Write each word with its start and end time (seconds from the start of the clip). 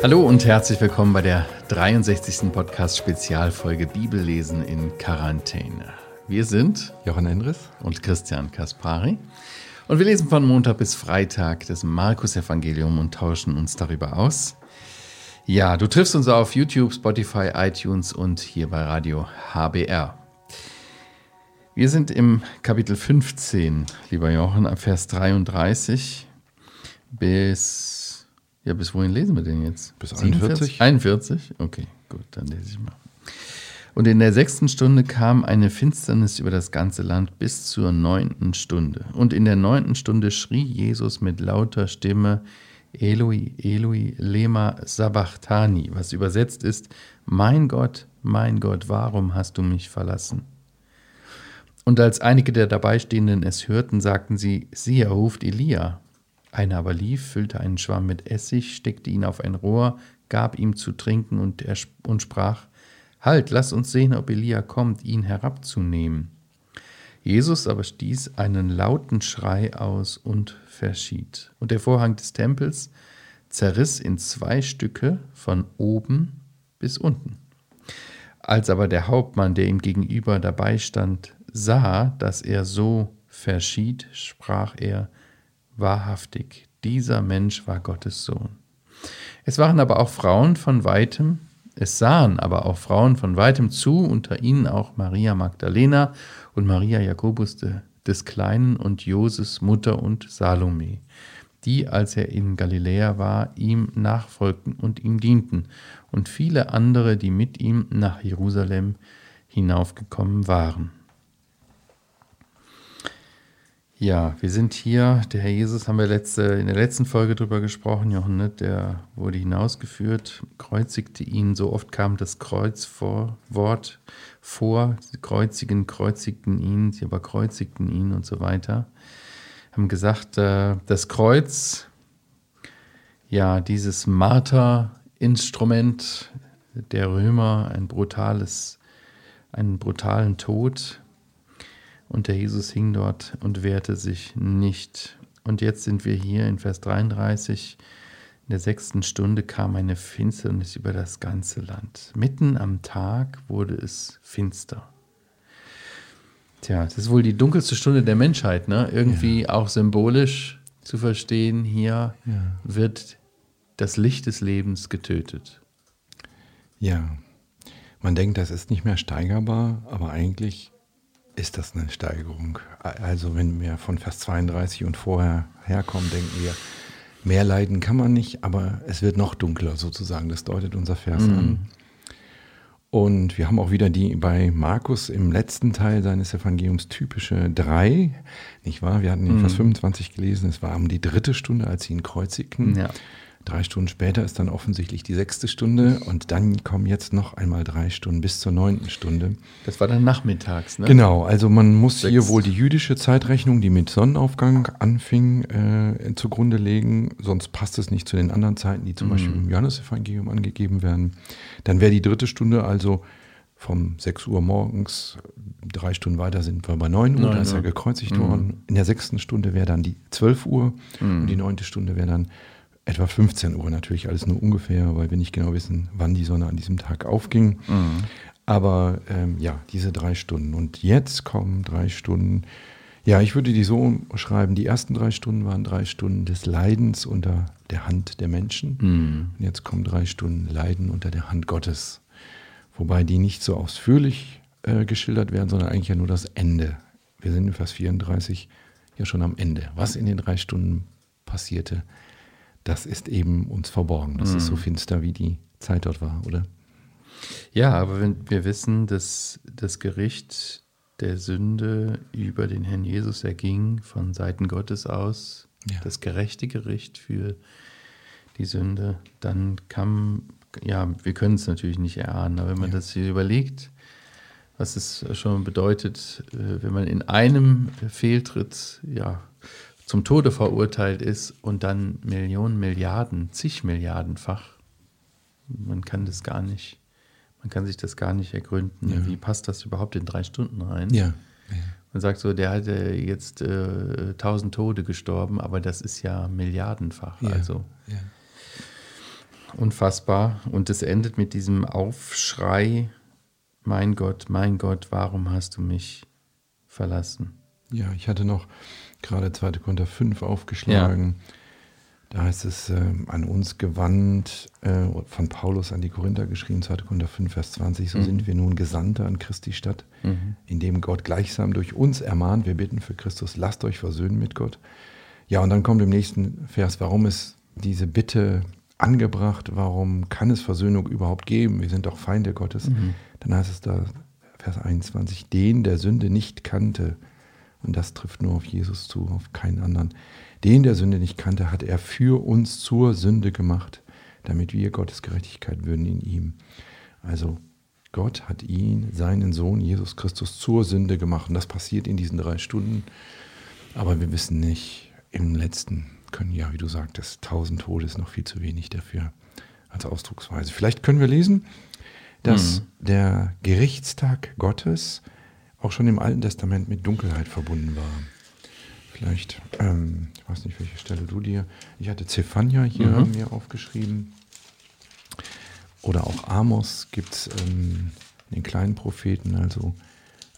Hallo 0.00 0.20
und 0.20 0.46
herzlich 0.46 0.80
willkommen 0.80 1.12
bei 1.12 1.22
der 1.22 1.44
63. 1.66 2.52
Podcast-Spezialfolge 2.52 3.88
Bibellesen 3.88 4.64
in 4.64 4.96
Quarantäne. 4.96 5.92
Wir 6.28 6.44
sind 6.44 6.92
Jochen 7.04 7.26
Endres 7.26 7.68
und 7.82 8.00
Christian 8.00 8.52
Kaspari 8.52 9.18
und 9.88 9.98
wir 9.98 10.06
lesen 10.06 10.28
von 10.28 10.46
Montag 10.46 10.78
bis 10.78 10.94
Freitag 10.94 11.66
das 11.66 11.82
Markus-Evangelium 11.82 13.00
und 13.00 13.12
tauschen 13.12 13.56
uns 13.56 13.74
darüber 13.74 14.16
aus. 14.16 14.56
Ja, 15.46 15.76
du 15.76 15.88
triffst 15.88 16.14
uns 16.14 16.28
auf 16.28 16.54
YouTube, 16.54 16.92
Spotify, 16.92 17.50
iTunes 17.54 18.12
und 18.12 18.38
hier 18.38 18.70
bei 18.70 18.84
Radio 18.84 19.26
HBR. 19.52 20.16
Wir 21.74 21.88
sind 21.88 22.12
im 22.12 22.42
Kapitel 22.62 22.94
15, 22.94 23.86
lieber 24.10 24.30
Jochen, 24.30 24.64
ab 24.64 24.78
Vers 24.78 25.08
33 25.08 26.27
bis, 27.10 28.26
ja, 28.64 28.74
bis 28.74 28.94
wohin 28.94 29.12
lesen 29.12 29.36
wir 29.36 29.42
denn 29.42 29.62
jetzt? 29.64 29.98
Bis 29.98 30.12
41. 30.12 30.80
41? 30.80 31.54
Okay, 31.58 31.86
gut, 32.08 32.24
dann 32.32 32.46
lese 32.46 32.70
ich 32.70 32.78
mal. 32.78 32.92
Und 33.94 34.06
in 34.06 34.20
der 34.20 34.32
sechsten 34.32 34.68
Stunde 34.68 35.02
kam 35.02 35.44
eine 35.44 35.70
Finsternis 35.70 36.38
über 36.38 36.50
das 36.50 36.70
ganze 36.70 37.02
Land 37.02 37.38
bis 37.38 37.66
zur 37.66 37.90
neunten 37.90 38.54
Stunde. 38.54 39.06
Und 39.12 39.32
in 39.32 39.44
der 39.44 39.56
neunten 39.56 39.96
Stunde 39.96 40.30
schrie 40.30 40.62
Jesus 40.62 41.20
mit 41.20 41.40
lauter 41.40 41.88
Stimme, 41.88 42.42
Eloi, 42.92 43.52
Eloi, 43.58 44.14
lema 44.18 44.76
sabachthani, 44.84 45.90
was 45.92 46.12
übersetzt 46.12 46.62
ist, 46.62 46.88
mein 47.24 47.68
Gott, 47.68 48.06
mein 48.22 48.60
Gott, 48.60 48.88
warum 48.88 49.34
hast 49.34 49.58
du 49.58 49.62
mich 49.62 49.90
verlassen? 49.90 50.42
Und 51.84 52.00
als 52.00 52.20
einige 52.20 52.52
der 52.52 52.66
Dabeistehenden 52.66 53.42
es 53.42 53.66
hörten, 53.66 54.00
sagten 54.00 54.36
sie, 54.36 54.68
sie 54.72 55.00
er 55.00 55.10
ruft 55.10 55.42
Elia. 55.42 56.00
Einer 56.50 56.78
aber 56.78 56.94
lief, 56.94 57.32
füllte 57.32 57.60
einen 57.60 57.78
Schwamm 57.78 58.06
mit 58.06 58.30
Essig, 58.30 58.74
steckte 58.76 59.10
ihn 59.10 59.24
auf 59.24 59.40
ein 59.40 59.54
Rohr, 59.54 59.98
gab 60.28 60.58
ihm 60.58 60.76
zu 60.76 60.92
trinken 60.92 61.38
und, 61.38 61.62
er, 61.62 61.76
und 62.06 62.22
sprach, 62.22 62.66
Halt, 63.20 63.50
lass 63.50 63.72
uns 63.72 63.90
sehen, 63.90 64.14
ob 64.14 64.30
Elia 64.30 64.62
kommt, 64.62 65.04
ihn 65.04 65.24
herabzunehmen. 65.24 66.30
Jesus 67.24 67.66
aber 67.66 67.82
stieß 67.82 68.38
einen 68.38 68.70
lauten 68.70 69.20
Schrei 69.20 69.74
aus 69.74 70.16
und 70.16 70.56
verschied. 70.66 71.52
Und 71.58 71.72
der 71.72 71.80
Vorhang 71.80 72.14
des 72.16 72.32
Tempels 72.32 72.90
zerriss 73.48 73.98
in 73.98 74.18
zwei 74.18 74.62
Stücke 74.62 75.18
von 75.32 75.64
oben 75.78 76.40
bis 76.78 76.96
unten. 76.96 77.38
Als 78.38 78.70
aber 78.70 78.88
der 78.88 79.08
Hauptmann, 79.08 79.54
der 79.54 79.66
ihm 79.66 79.80
gegenüber 79.80 80.38
dabei 80.38 80.78
stand, 80.78 81.34
sah, 81.52 82.14
dass 82.18 82.40
er 82.40 82.64
so 82.64 83.14
verschied, 83.26 84.06
sprach 84.12 84.76
er, 84.78 85.10
wahrhaftig, 85.78 86.68
dieser 86.84 87.22
Mensch 87.22 87.66
war 87.66 87.80
Gottes 87.80 88.24
Sohn. 88.24 88.50
Es 89.44 89.58
waren 89.58 89.80
aber 89.80 90.00
auch 90.00 90.08
Frauen 90.08 90.56
von 90.56 90.84
weitem, 90.84 91.38
es 91.74 91.98
sahen 91.98 92.40
aber 92.40 92.66
auch 92.66 92.76
Frauen 92.76 93.16
von 93.16 93.36
weitem 93.36 93.70
zu, 93.70 94.00
unter 94.00 94.42
ihnen 94.42 94.66
auch 94.66 94.96
Maria 94.96 95.34
Magdalena 95.36 96.12
und 96.54 96.66
Maria 96.66 97.00
Jakobus 97.00 97.56
de, 97.56 97.74
des 98.04 98.24
Kleinen 98.24 98.76
und 98.76 99.06
Joses 99.06 99.60
Mutter 99.60 100.02
und 100.02 100.28
Salome, 100.28 100.98
die, 101.64 101.86
als 101.86 102.16
er 102.16 102.30
in 102.30 102.56
Galiläa 102.56 103.18
war, 103.18 103.52
ihm 103.56 103.92
nachfolgten 103.94 104.72
und 104.72 105.04
ihm 105.04 105.20
dienten, 105.20 105.68
und 106.10 106.28
viele 106.28 106.72
andere, 106.72 107.16
die 107.16 107.30
mit 107.30 107.60
ihm 107.60 107.86
nach 107.90 108.22
Jerusalem 108.22 108.96
hinaufgekommen 109.46 110.48
waren. 110.48 110.90
Ja, 114.00 114.36
wir 114.38 114.48
sind 114.48 114.74
hier, 114.74 115.22
der 115.32 115.40
Herr 115.40 115.50
Jesus 115.50 115.88
haben 115.88 115.98
wir 115.98 116.06
letzte, 116.06 116.42
in 116.42 116.66
der 116.66 116.76
letzten 116.76 117.04
Folge 117.04 117.34
drüber 117.34 117.60
gesprochen, 117.60 118.12
Jochen, 118.12 118.36
ne? 118.36 118.48
der 118.48 119.00
wurde 119.16 119.38
hinausgeführt, 119.38 120.44
kreuzigte 120.56 121.24
ihn, 121.24 121.56
so 121.56 121.72
oft 121.72 121.90
kam 121.90 122.16
das 122.16 122.38
Kreuzwort 122.38 123.98
vor, 124.40 124.96
sie 125.00 125.18
kreuzigen, 125.20 125.88
kreuzigten 125.88 126.60
ihn, 126.60 126.92
sie 126.92 127.06
aber 127.06 127.18
kreuzigten 127.18 127.90
ihn 127.90 128.12
und 128.12 128.24
so 128.24 128.38
weiter. 128.38 128.86
Haben 129.72 129.88
gesagt, 129.88 130.38
äh, 130.38 130.76
das 130.86 131.08
Kreuz, 131.08 131.88
ja, 133.28 133.60
dieses 133.60 134.06
Marterinstrument 134.06 136.30
der 136.92 137.10
Römer, 137.10 137.72
ein 137.74 137.88
brutales, 137.88 138.78
einen 139.50 139.80
brutalen 139.80 140.36
Tod, 140.36 141.00
und 142.08 142.28
der 142.28 142.36
Jesus 142.36 142.70
hing 142.70 142.92
dort 142.92 143.36
und 143.40 143.62
wehrte 143.62 143.96
sich 143.96 144.34
nicht. 144.36 145.18
Und 145.44 145.60
jetzt 145.60 145.84
sind 145.84 146.04
wir 146.04 146.14
hier 146.14 146.46
in 146.46 146.58
Vers 146.58 146.80
33. 146.80 147.78
In 148.46 148.50
der 148.50 148.58
sechsten 148.58 149.02
Stunde 149.02 149.42
kam 149.42 149.76
eine 149.76 149.96
Finsternis 149.96 150.76
über 150.76 150.92
das 150.92 151.20
ganze 151.20 151.60
Land. 151.60 152.12
Mitten 152.16 152.56
am 152.56 152.82
Tag 152.82 153.38
wurde 153.48 153.74
es 153.74 154.18
finster. 154.22 154.88
Tja, 156.62 156.84
das 156.84 156.98
ist 156.98 157.10
wohl 157.10 157.22
die 157.22 157.36
dunkelste 157.36 157.76
Stunde 157.76 158.02
der 158.02 158.16
Menschheit, 158.16 158.68
ne? 158.68 158.88
Irgendwie 158.92 159.42
ja. 159.42 159.50
auch 159.50 159.68
symbolisch 159.68 160.60
zu 160.82 160.98
verstehen, 160.98 161.64
hier 161.64 162.14
ja. 162.24 162.58
wird 162.64 163.18
das 163.76 163.96
Licht 163.96 164.26
des 164.26 164.40
Lebens 164.40 164.88
getötet. 164.88 165.60
Ja, 166.80 167.16
man 168.00 168.14
denkt, 168.14 168.38
das 168.38 168.50
ist 168.50 168.70
nicht 168.70 168.84
mehr 168.84 168.96
steigerbar, 168.96 169.82
aber 169.90 170.10
eigentlich 170.10 170.72
ist 171.38 171.56
das 171.56 171.74
eine 171.74 171.88
Steigerung. 171.88 172.58
Also 172.80 173.34
wenn 173.34 173.60
wir 173.60 173.78
von 173.78 173.98
Vers 173.98 174.18
32 174.20 174.84
und 174.84 174.96
vorher 174.96 175.46
herkommen, 175.64 176.10
denken 176.10 176.42
wir, 176.42 176.54
mehr 177.24 177.44
leiden 177.44 177.80
kann 177.80 177.96
man 177.96 178.12
nicht, 178.12 178.44
aber 178.44 178.80
es 178.86 179.02
wird 179.02 179.16
noch 179.16 179.34
dunkler 179.34 179.76
sozusagen. 179.76 180.28
Das 180.28 180.44
deutet 180.44 180.74
unser 180.74 180.96
Vers 180.96 181.22
mhm. 181.22 181.38
an. 181.38 181.58
Und 182.90 183.36
wir 183.36 183.48
haben 183.48 183.58
auch 183.58 183.70
wieder 183.70 183.90
die 183.90 184.16
bei 184.16 184.50
Markus 184.50 185.10
im 185.10 185.30
letzten 185.30 185.74
Teil 185.74 186.02
seines 186.02 186.32
Evangeliums 186.32 186.88
typische 186.88 187.50
drei, 187.50 188.14
nicht 188.64 188.80
wahr? 188.80 189.02
Wir 189.02 189.12
hatten 189.12 189.26
in 189.26 189.36
mhm. 189.36 189.40
Vers 189.40 189.54
25 189.54 190.14
gelesen, 190.14 190.48
es 190.48 190.62
war 190.62 190.74
um 190.74 190.88
die 190.88 191.00
dritte 191.00 191.34
Stunde, 191.34 191.66
als 191.66 191.84
sie 191.84 191.92
ihn 191.92 192.02
kreuzigten. 192.02 192.76
Ja. 192.76 192.88
Drei 193.48 193.62
Stunden 193.62 193.88
später 193.88 194.22
ist 194.22 194.38
dann 194.38 194.50
offensichtlich 194.50 195.04
die 195.04 195.14
sechste 195.14 195.48
Stunde 195.48 196.00
und 196.04 196.30
dann 196.32 196.64
kommen 196.64 196.84
jetzt 196.84 197.14
noch 197.14 197.32
einmal 197.32 197.64
drei 197.64 197.88
Stunden 197.88 198.20
bis 198.20 198.40
zur 198.40 198.52
neunten 198.52 198.90
Stunde. 198.90 199.36
Das 199.64 199.80
war 199.80 199.88
dann 199.88 200.04
nachmittags, 200.04 200.78
ne? 200.78 200.86
Genau, 200.86 201.22
also 201.24 201.48
man 201.48 201.74
muss 201.74 202.02
Sechs. 202.02 202.10
hier 202.10 202.28
wohl 202.28 202.42
die 202.42 202.52
jüdische 202.52 202.94
Zeitrechnung, 202.94 203.62
die 203.62 203.70
mit 203.70 203.88
Sonnenaufgang 203.88 204.68
anfing, 204.80 205.44
äh, 205.44 206.14
zugrunde 206.14 206.58
legen, 206.58 207.16
sonst 207.22 207.48
passt 207.52 207.78
es 207.78 207.90
nicht 207.90 208.06
zu 208.06 208.18
den 208.18 208.30
anderen 208.30 208.58
Zeiten, 208.58 208.84
die 208.84 208.94
zum 208.94 209.06
mhm. 209.06 209.12
Beispiel 209.12 209.32
im 209.32 209.48
Johannesevangelium 209.48 210.28
angegeben 210.28 210.82
werden. 210.82 211.12
Dann 211.64 211.80
wäre 211.80 211.90
die 211.90 212.02
dritte 212.02 212.26
Stunde 212.26 212.64
also 212.64 213.02
vom 213.56 213.94
6 213.98 214.26
Uhr 214.26 214.42
morgens, 214.42 215.16
drei 215.72 215.94
Stunden 215.94 216.18
weiter 216.18 216.42
sind 216.42 216.68
wir 216.68 216.76
bei 216.76 216.90
9 216.90 217.14
Uhr, 217.14 217.20
9 217.22 217.32
da 217.32 217.40
ist 217.40 217.52
er 217.52 217.62
gekreuzigt 217.62 218.12
mhm. 218.12 218.20
worden. 218.20 218.64
In 218.66 218.74
der 218.74 218.84
sechsten 218.84 219.18
Stunde 219.18 219.54
wäre 219.54 219.64
dann 219.64 219.82
die 219.82 219.96
12 220.10 220.44
Uhr 220.44 220.74
mhm. 221.00 221.22
und 221.22 221.26
die 221.28 221.36
neunte 221.36 221.64
Stunde 221.64 221.96
wäre 221.96 222.08
dann 222.08 222.28
etwa 222.88 223.06
15 223.06 223.54
Uhr 223.54 223.68
natürlich, 223.68 224.08
alles 224.08 224.26
nur 224.26 224.42
ungefähr, 224.42 224.96
weil 224.96 225.10
wir 225.10 225.18
nicht 225.18 225.34
genau 225.34 225.52
wissen, 225.52 225.90
wann 225.92 226.14
die 226.14 226.24
Sonne 226.24 226.46
an 226.46 226.56
diesem 226.56 226.78
Tag 226.78 227.04
aufging. 227.04 227.58
Mhm. 227.68 228.04
Aber 228.46 229.02
ähm, 229.10 229.36
ja, 229.38 229.60
diese 229.70 229.92
drei 229.92 230.14
Stunden. 230.14 230.54
Und 230.54 230.82
jetzt 230.82 231.24
kommen 231.24 231.62
drei 231.64 231.90
Stunden. 231.90 232.44
Ja, 233.04 233.20
ich 233.20 233.34
würde 233.34 233.52
die 233.52 233.64
so 233.64 234.00
schreiben, 234.14 234.54
die 234.54 234.64
ersten 234.64 234.94
drei 234.94 235.10
Stunden 235.10 235.44
waren 235.44 235.64
drei 235.64 235.84
Stunden 235.84 236.24
des 236.24 236.46
Leidens 236.46 237.04
unter 237.04 237.46
der 237.68 237.86
Hand 237.86 238.20
der 238.20 238.28
Menschen. 238.28 238.78
Mhm. 238.80 239.30
Und 239.38 239.44
jetzt 239.44 239.64
kommen 239.64 239.84
drei 239.84 240.06
Stunden 240.06 240.48
Leiden 240.48 240.88
unter 240.88 241.10
der 241.10 241.30
Hand 241.30 241.46
Gottes. 241.46 242.00
Wobei 242.74 243.04
die 243.04 243.18
nicht 243.18 243.42
so 243.42 243.56
ausführlich 243.56 244.40
äh, 244.62 244.86
geschildert 244.86 245.30
werden, 245.30 245.50
sondern 245.50 245.68
eigentlich 245.68 245.88
ja 245.88 245.94
nur 245.94 246.06
das 246.06 246.24
Ende. 246.24 246.78
Wir 247.20 247.32
sind 247.32 247.48
in 247.48 247.52
Vers 247.52 247.72
34 247.72 248.48
ja 248.96 249.04
schon 249.04 249.20
am 249.20 249.36
Ende. 249.36 249.70
Was 249.74 249.94
in 249.94 250.06
den 250.06 250.16
drei 250.16 250.38
Stunden 250.38 250.86
passierte, 251.26 251.82
das 252.68 252.84
ist 252.84 253.08
eben 253.08 253.46
uns 253.46 253.70
verborgen. 253.70 254.18
Das 254.18 254.32
mhm. 254.32 254.36
ist 254.36 254.46
so 254.46 254.52
mhm. 254.52 254.58
finster, 254.58 255.00
wie 255.00 255.12
die 255.12 255.38
Zeit 255.58 255.86
dort 255.86 256.02
war, 256.02 256.22
oder? 256.26 256.44
Ja, 257.52 257.72
aber 257.72 258.00
wenn 258.00 258.28
wir 258.28 258.44
wissen, 258.44 258.86
dass 258.86 259.40
das 259.50 259.78
Gericht 259.78 260.62
der 261.00 261.16
Sünde 261.16 261.98
über 262.12 262.46
den 262.46 262.64
Herrn 262.64 262.84
Jesus 262.84 263.24
erging 263.24 263.80
von 263.80 264.12
Seiten 264.12 264.48
Gottes 264.48 264.86
aus, 264.86 265.48
ja. 265.70 265.78
das 265.82 266.00
gerechte 266.00 266.46
Gericht 266.46 266.98
für 266.98 267.36
die 268.36 268.44
Sünde, 268.44 268.98
dann 269.20 269.56
kam, 269.68 270.28
ja, 270.62 270.92
wir 271.02 271.14
können 271.14 271.36
es 271.36 271.46
natürlich 271.46 271.78
nicht 271.78 271.96
erahnen, 271.96 272.38
aber 272.38 272.50
wenn 272.50 272.60
man 272.60 272.70
ja. 272.70 272.76
das 272.76 272.92
hier 272.92 273.08
überlegt, 273.08 273.70
was 274.58 274.76
es 274.76 275.06
schon 275.16 275.42
bedeutet, 275.42 276.22
äh, 276.32 276.62
wenn 276.62 276.74
man 276.74 276.86
in 276.86 277.00
einem 277.02 277.70
Fehltritt, 277.88 278.80
ja, 278.82 279.22
zum 279.88 280.04
Tode 280.04 280.30
verurteilt 280.30 281.00
ist 281.00 281.32
und 281.40 281.62
dann 281.62 281.98
Millionen, 282.04 282.60
Milliarden, 282.60 283.32
zig 283.32 283.64
Milliardenfach. 283.64 284.58
Man 285.48 285.82
kann 285.82 286.04
das 286.04 286.22
gar 286.22 286.42
nicht, 286.42 286.78
man 287.40 287.48
kann 287.48 287.64
sich 287.64 287.78
das 287.78 287.96
gar 287.96 288.12
nicht 288.12 288.34
ergründen. 288.34 288.90
Ja. 288.90 289.06
Wie 289.06 289.16
passt 289.16 289.48
das 289.48 289.64
überhaupt 289.64 289.96
in 289.96 290.04
drei 290.04 290.24
Stunden 290.24 290.60
rein? 290.60 290.90
Ja. 290.90 291.14
ja. 291.48 291.56
Man 291.94 292.02
sagt 292.02 292.18
so, 292.18 292.34
der 292.34 292.50
hatte 292.50 292.92
jetzt 292.94 293.40
äh, 293.40 294.12
tausend 294.18 294.54
Tode 294.54 294.84
gestorben, 294.84 295.40
aber 295.40 295.58
das 295.58 295.80
ist 295.80 296.02
ja 296.02 296.28
milliardenfach. 296.28 297.22
Ja, 297.22 297.30
Also 297.30 297.64
unfassbar. 299.56 300.42
Und 300.52 300.68
es 300.68 300.82
endet 300.82 301.16
mit 301.16 301.32
diesem 301.32 301.64
Aufschrei, 301.64 302.90
mein 303.64 303.94
Gott, 303.94 304.26
mein 304.28 304.58
Gott, 304.58 304.88
warum 304.90 305.30
hast 305.30 305.56
du 305.56 305.62
mich 305.62 306.06
verlassen? 306.66 307.38
Ja, 307.70 307.90
ich 307.92 308.06
hatte 308.08 308.26
noch 308.26 308.46
gerade 309.02 309.32
2. 309.32 309.52
Korinther 309.52 309.86
5 309.86 310.22
aufgeschlagen. 310.22 311.16
Da 312.10 312.22
heißt 312.22 312.46
es 312.46 312.70
äh, 312.70 312.80
an 313.08 313.24
uns 313.24 313.58
gewandt, 313.58 314.48
äh, 314.62 314.86
von 315.06 315.28
Paulus 315.28 315.72
an 315.74 315.82
die 315.82 315.90
Korinther 315.90 316.26
geschrieben, 316.26 316.62
2. 316.62 316.76
Korinther 316.78 317.06
5, 317.08 317.32
Vers 317.34 317.52
20. 317.52 317.90
So 317.90 317.98
Mhm. 317.98 318.02
sind 318.04 318.26
wir 318.26 318.34
nun 318.34 318.54
Gesandte 318.56 319.04
an 319.04 319.18
Christi 319.18 319.52
Stadt, 319.52 319.84
indem 320.46 320.80
Gott 320.80 321.04
gleichsam 321.04 321.52
durch 321.52 321.74
uns 321.74 322.00
ermahnt. 322.00 322.46
Wir 322.46 322.54
bitten 322.54 322.80
für 322.80 322.94
Christus, 322.94 323.36
lasst 323.36 323.62
euch 323.64 323.78
versöhnen 323.78 324.18
mit 324.18 324.34
Gott. 324.34 324.58
Ja, 325.26 325.40
und 325.42 325.50
dann 325.50 325.62
kommt 325.62 325.82
im 325.82 325.90
nächsten 325.90 326.46
Vers, 326.48 326.80
warum 326.80 327.04
ist 327.04 327.36
diese 327.56 327.86
Bitte 327.86 328.40
angebracht? 328.78 329.50
Warum 329.54 330.08
kann 330.08 330.30
es 330.30 330.40
Versöhnung 330.40 330.88
überhaupt 330.88 331.26
geben? 331.26 331.60
Wir 331.60 331.68
sind 331.68 331.84
doch 331.84 331.98
Feinde 331.98 332.32
Gottes. 332.32 332.70
Dann 333.20 333.34
heißt 333.34 333.50
es 333.50 333.60
da, 333.60 333.84
Vers 334.38 334.56
21, 334.56 335.28
den 335.28 335.62
der 335.62 335.76
Sünde 335.76 336.08
nicht 336.08 336.42
kannte, 336.44 336.96
und 337.62 337.76
das 337.76 337.94
trifft 337.94 338.22
nur 338.22 338.34
auf 338.34 338.44
Jesus 338.44 338.88
zu, 338.88 339.08
auf 339.08 339.32
keinen 339.32 339.60
anderen. 339.60 339.94
Den 340.44 340.62
der 340.62 340.74
Sünde 340.74 340.98
nicht 340.98 341.18
kannte, 341.18 341.50
hat 341.50 341.62
er 341.62 341.78
für 341.78 342.24
uns 342.24 342.60
zur 342.60 342.94
Sünde 342.94 343.32
gemacht, 343.32 343.82
damit 344.24 344.52
wir 344.52 344.70
Gottes 344.70 345.02
Gerechtigkeit 345.02 345.64
würden 345.64 345.86
in 345.86 346.00
ihm. 346.00 346.34
Also 347.02 347.38
Gott 347.92 348.28
hat 348.28 348.42
ihn, 348.42 348.88
seinen 348.92 349.32
Sohn 349.32 349.60
Jesus 349.60 349.96
Christus, 349.96 350.38
zur 350.38 350.64
Sünde 350.64 350.98
gemacht. 350.98 351.28
Und 351.28 351.34
das 351.34 351.46
passiert 351.46 351.86
in 351.86 351.96
diesen 351.96 352.18
drei 352.18 352.38
Stunden. 352.38 352.84
Aber 353.74 354.00
wir 354.00 354.12
wissen 354.12 354.38
nicht, 354.38 354.92
im 355.10 355.34
letzten 355.34 355.86
können 356.12 356.32
ja, 356.32 356.52
wie 356.52 356.58
du 356.58 356.68
sagtest, 356.68 357.22
tausend 357.22 357.62
Tode 357.62 357.86
ist 357.86 357.98
noch 357.98 358.08
viel 358.08 358.24
zu 358.24 358.40
wenig 358.40 358.70
dafür 358.70 359.12
als 359.68 359.84
Ausdrucksweise. 359.84 360.52
Vielleicht 360.52 360.82
können 360.82 361.00
wir 361.00 361.06
lesen, 361.06 361.44
dass 362.22 362.62
der 362.78 363.34
Gerichtstag 363.42 364.34
Gottes 364.38 365.02
auch 365.60 365.72
schon 365.72 365.88
im 365.88 365.98
Alten 365.98 366.20
Testament 366.20 366.68
mit 366.68 366.86
Dunkelheit 366.86 367.28
verbunden 367.28 367.74
war. 367.76 367.90
Vielleicht, 368.92 369.40
ähm, 369.58 370.08
ich 370.16 370.28
weiß 370.28 370.44
nicht, 370.44 370.58
welche 370.58 370.76
Stelle 370.78 371.02
du 371.02 371.20
dir. 371.20 371.46
Ich 371.78 371.88
hatte 371.88 372.06
Zephania 372.06 372.62
hier 372.64 372.88
Mhm. 372.88 373.10
mir 373.12 373.32
aufgeschrieben. 373.32 374.12
Oder 375.82 376.04
auch 376.06 376.26
Amos 376.28 376.88
gibt 376.90 377.14
es 377.14 377.30
ähm, 377.46 377.92
in 378.30 378.36
den 378.36 378.42
kleinen 378.42 378.74
Propheten, 378.74 379.36
also 379.36 379.74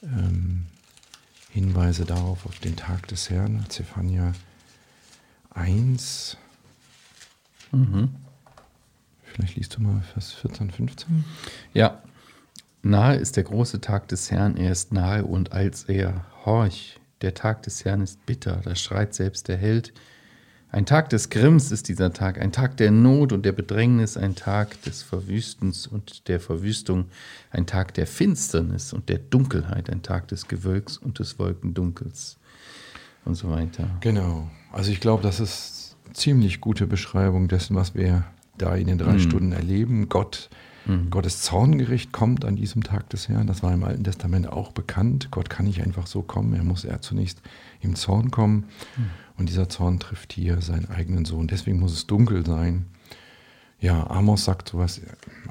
ähm, 0.02 0.66
Hinweise 1.50 2.04
darauf, 2.04 2.44
auf 2.46 2.58
den 2.60 2.76
Tag 2.76 3.08
des 3.08 3.30
Herrn. 3.30 3.64
Zephania 3.68 4.32
1. 5.54 6.36
Vielleicht 9.24 9.56
liest 9.56 9.76
du 9.76 9.82
mal 9.82 10.02
Vers 10.12 10.32
14, 10.32 10.70
15. 10.70 11.24
Ja, 11.72 12.02
nahe 12.82 13.16
ist 13.16 13.36
der 13.36 13.44
große 13.44 13.80
Tag 13.80 14.08
des 14.08 14.30
Herrn, 14.30 14.56
er 14.56 14.72
ist 14.72 14.92
nahe 14.92 15.24
und 15.24 15.52
als 15.52 15.84
er, 15.84 16.24
horch, 16.44 16.98
der 17.22 17.34
Tag 17.34 17.62
des 17.64 17.84
Herrn 17.84 18.02
ist 18.02 18.24
bitter, 18.26 18.60
da 18.64 18.74
schreit 18.74 19.14
selbst 19.14 19.48
der 19.48 19.56
Held. 19.56 19.92
Ein 20.72 20.86
Tag 20.86 21.10
des 21.10 21.30
Grimms 21.30 21.72
ist 21.72 21.88
dieser 21.88 22.12
Tag, 22.12 22.40
ein 22.40 22.52
Tag 22.52 22.76
der 22.76 22.92
Not 22.92 23.32
und 23.32 23.44
der 23.44 23.52
Bedrängnis, 23.52 24.16
ein 24.16 24.36
Tag 24.36 24.80
des 24.82 25.02
Verwüstens 25.02 25.88
und 25.88 26.28
der 26.28 26.38
Verwüstung, 26.38 27.06
ein 27.50 27.66
Tag 27.66 27.92
der 27.94 28.06
Finsternis 28.06 28.92
und 28.92 29.08
der 29.08 29.18
Dunkelheit, 29.18 29.90
ein 29.90 30.02
Tag 30.02 30.28
des 30.28 30.46
Gewölks 30.46 30.96
und 30.96 31.18
des 31.18 31.40
Wolkendunkels 31.40 32.38
und 33.24 33.34
so 33.34 33.50
weiter. 33.50 33.90
Genau. 34.00 34.48
Also 34.72 34.92
ich 34.92 35.00
glaube, 35.00 35.24
das 35.24 35.40
ist 35.40 35.96
ziemlich 36.12 36.60
gute 36.60 36.86
Beschreibung 36.86 37.48
dessen, 37.48 37.74
was 37.74 37.96
wir 37.96 38.24
da 38.56 38.74
in 38.76 38.86
den 38.86 38.98
drei 38.98 39.18
Stunden 39.18 39.52
erleben. 39.52 40.08
Gott, 40.08 40.50
Gottes 41.10 41.42
Zorngericht 41.42 42.10
kommt 42.12 42.44
an 42.44 42.56
diesem 42.56 42.82
Tag 42.82 43.08
des 43.10 43.28
Herrn. 43.28 43.46
Das 43.46 43.62
war 43.62 43.72
im 43.72 43.84
Alten 43.84 44.02
Testament 44.02 44.48
auch 44.48 44.72
bekannt. 44.72 45.28
Gott 45.30 45.50
kann 45.50 45.66
nicht 45.66 45.82
einfach 45.82 46.06
so 46.06 46.22
kommen. 46.22 46.54
Er 46.54 46.64
muss 46.64 46.84
er 46.84 47.00
zunächst 47.02 47.42
im 47.80 47.94
Zorn 47.94 48.30
kommen. 48.30 48.64
Und 49.36 49.48
dieser 49.48 49.68
Zorn 49.68 49.98
trifft 50.00 50.32
hier 50.32 50.60
seinen 50.62 50.88
eigenen 50.90 51.24
Sohn. 51.26 51.46
Deswegen 51.46 51.78
muss 51.78 51.92
es 51.92 52.06
dunkel 52.06 52.44
sein. 52.46 52.86
Ja, 53.78 54.08
Amos 54.10 54.44
sagt 54.44 54.68
sowas, 54.70 55.00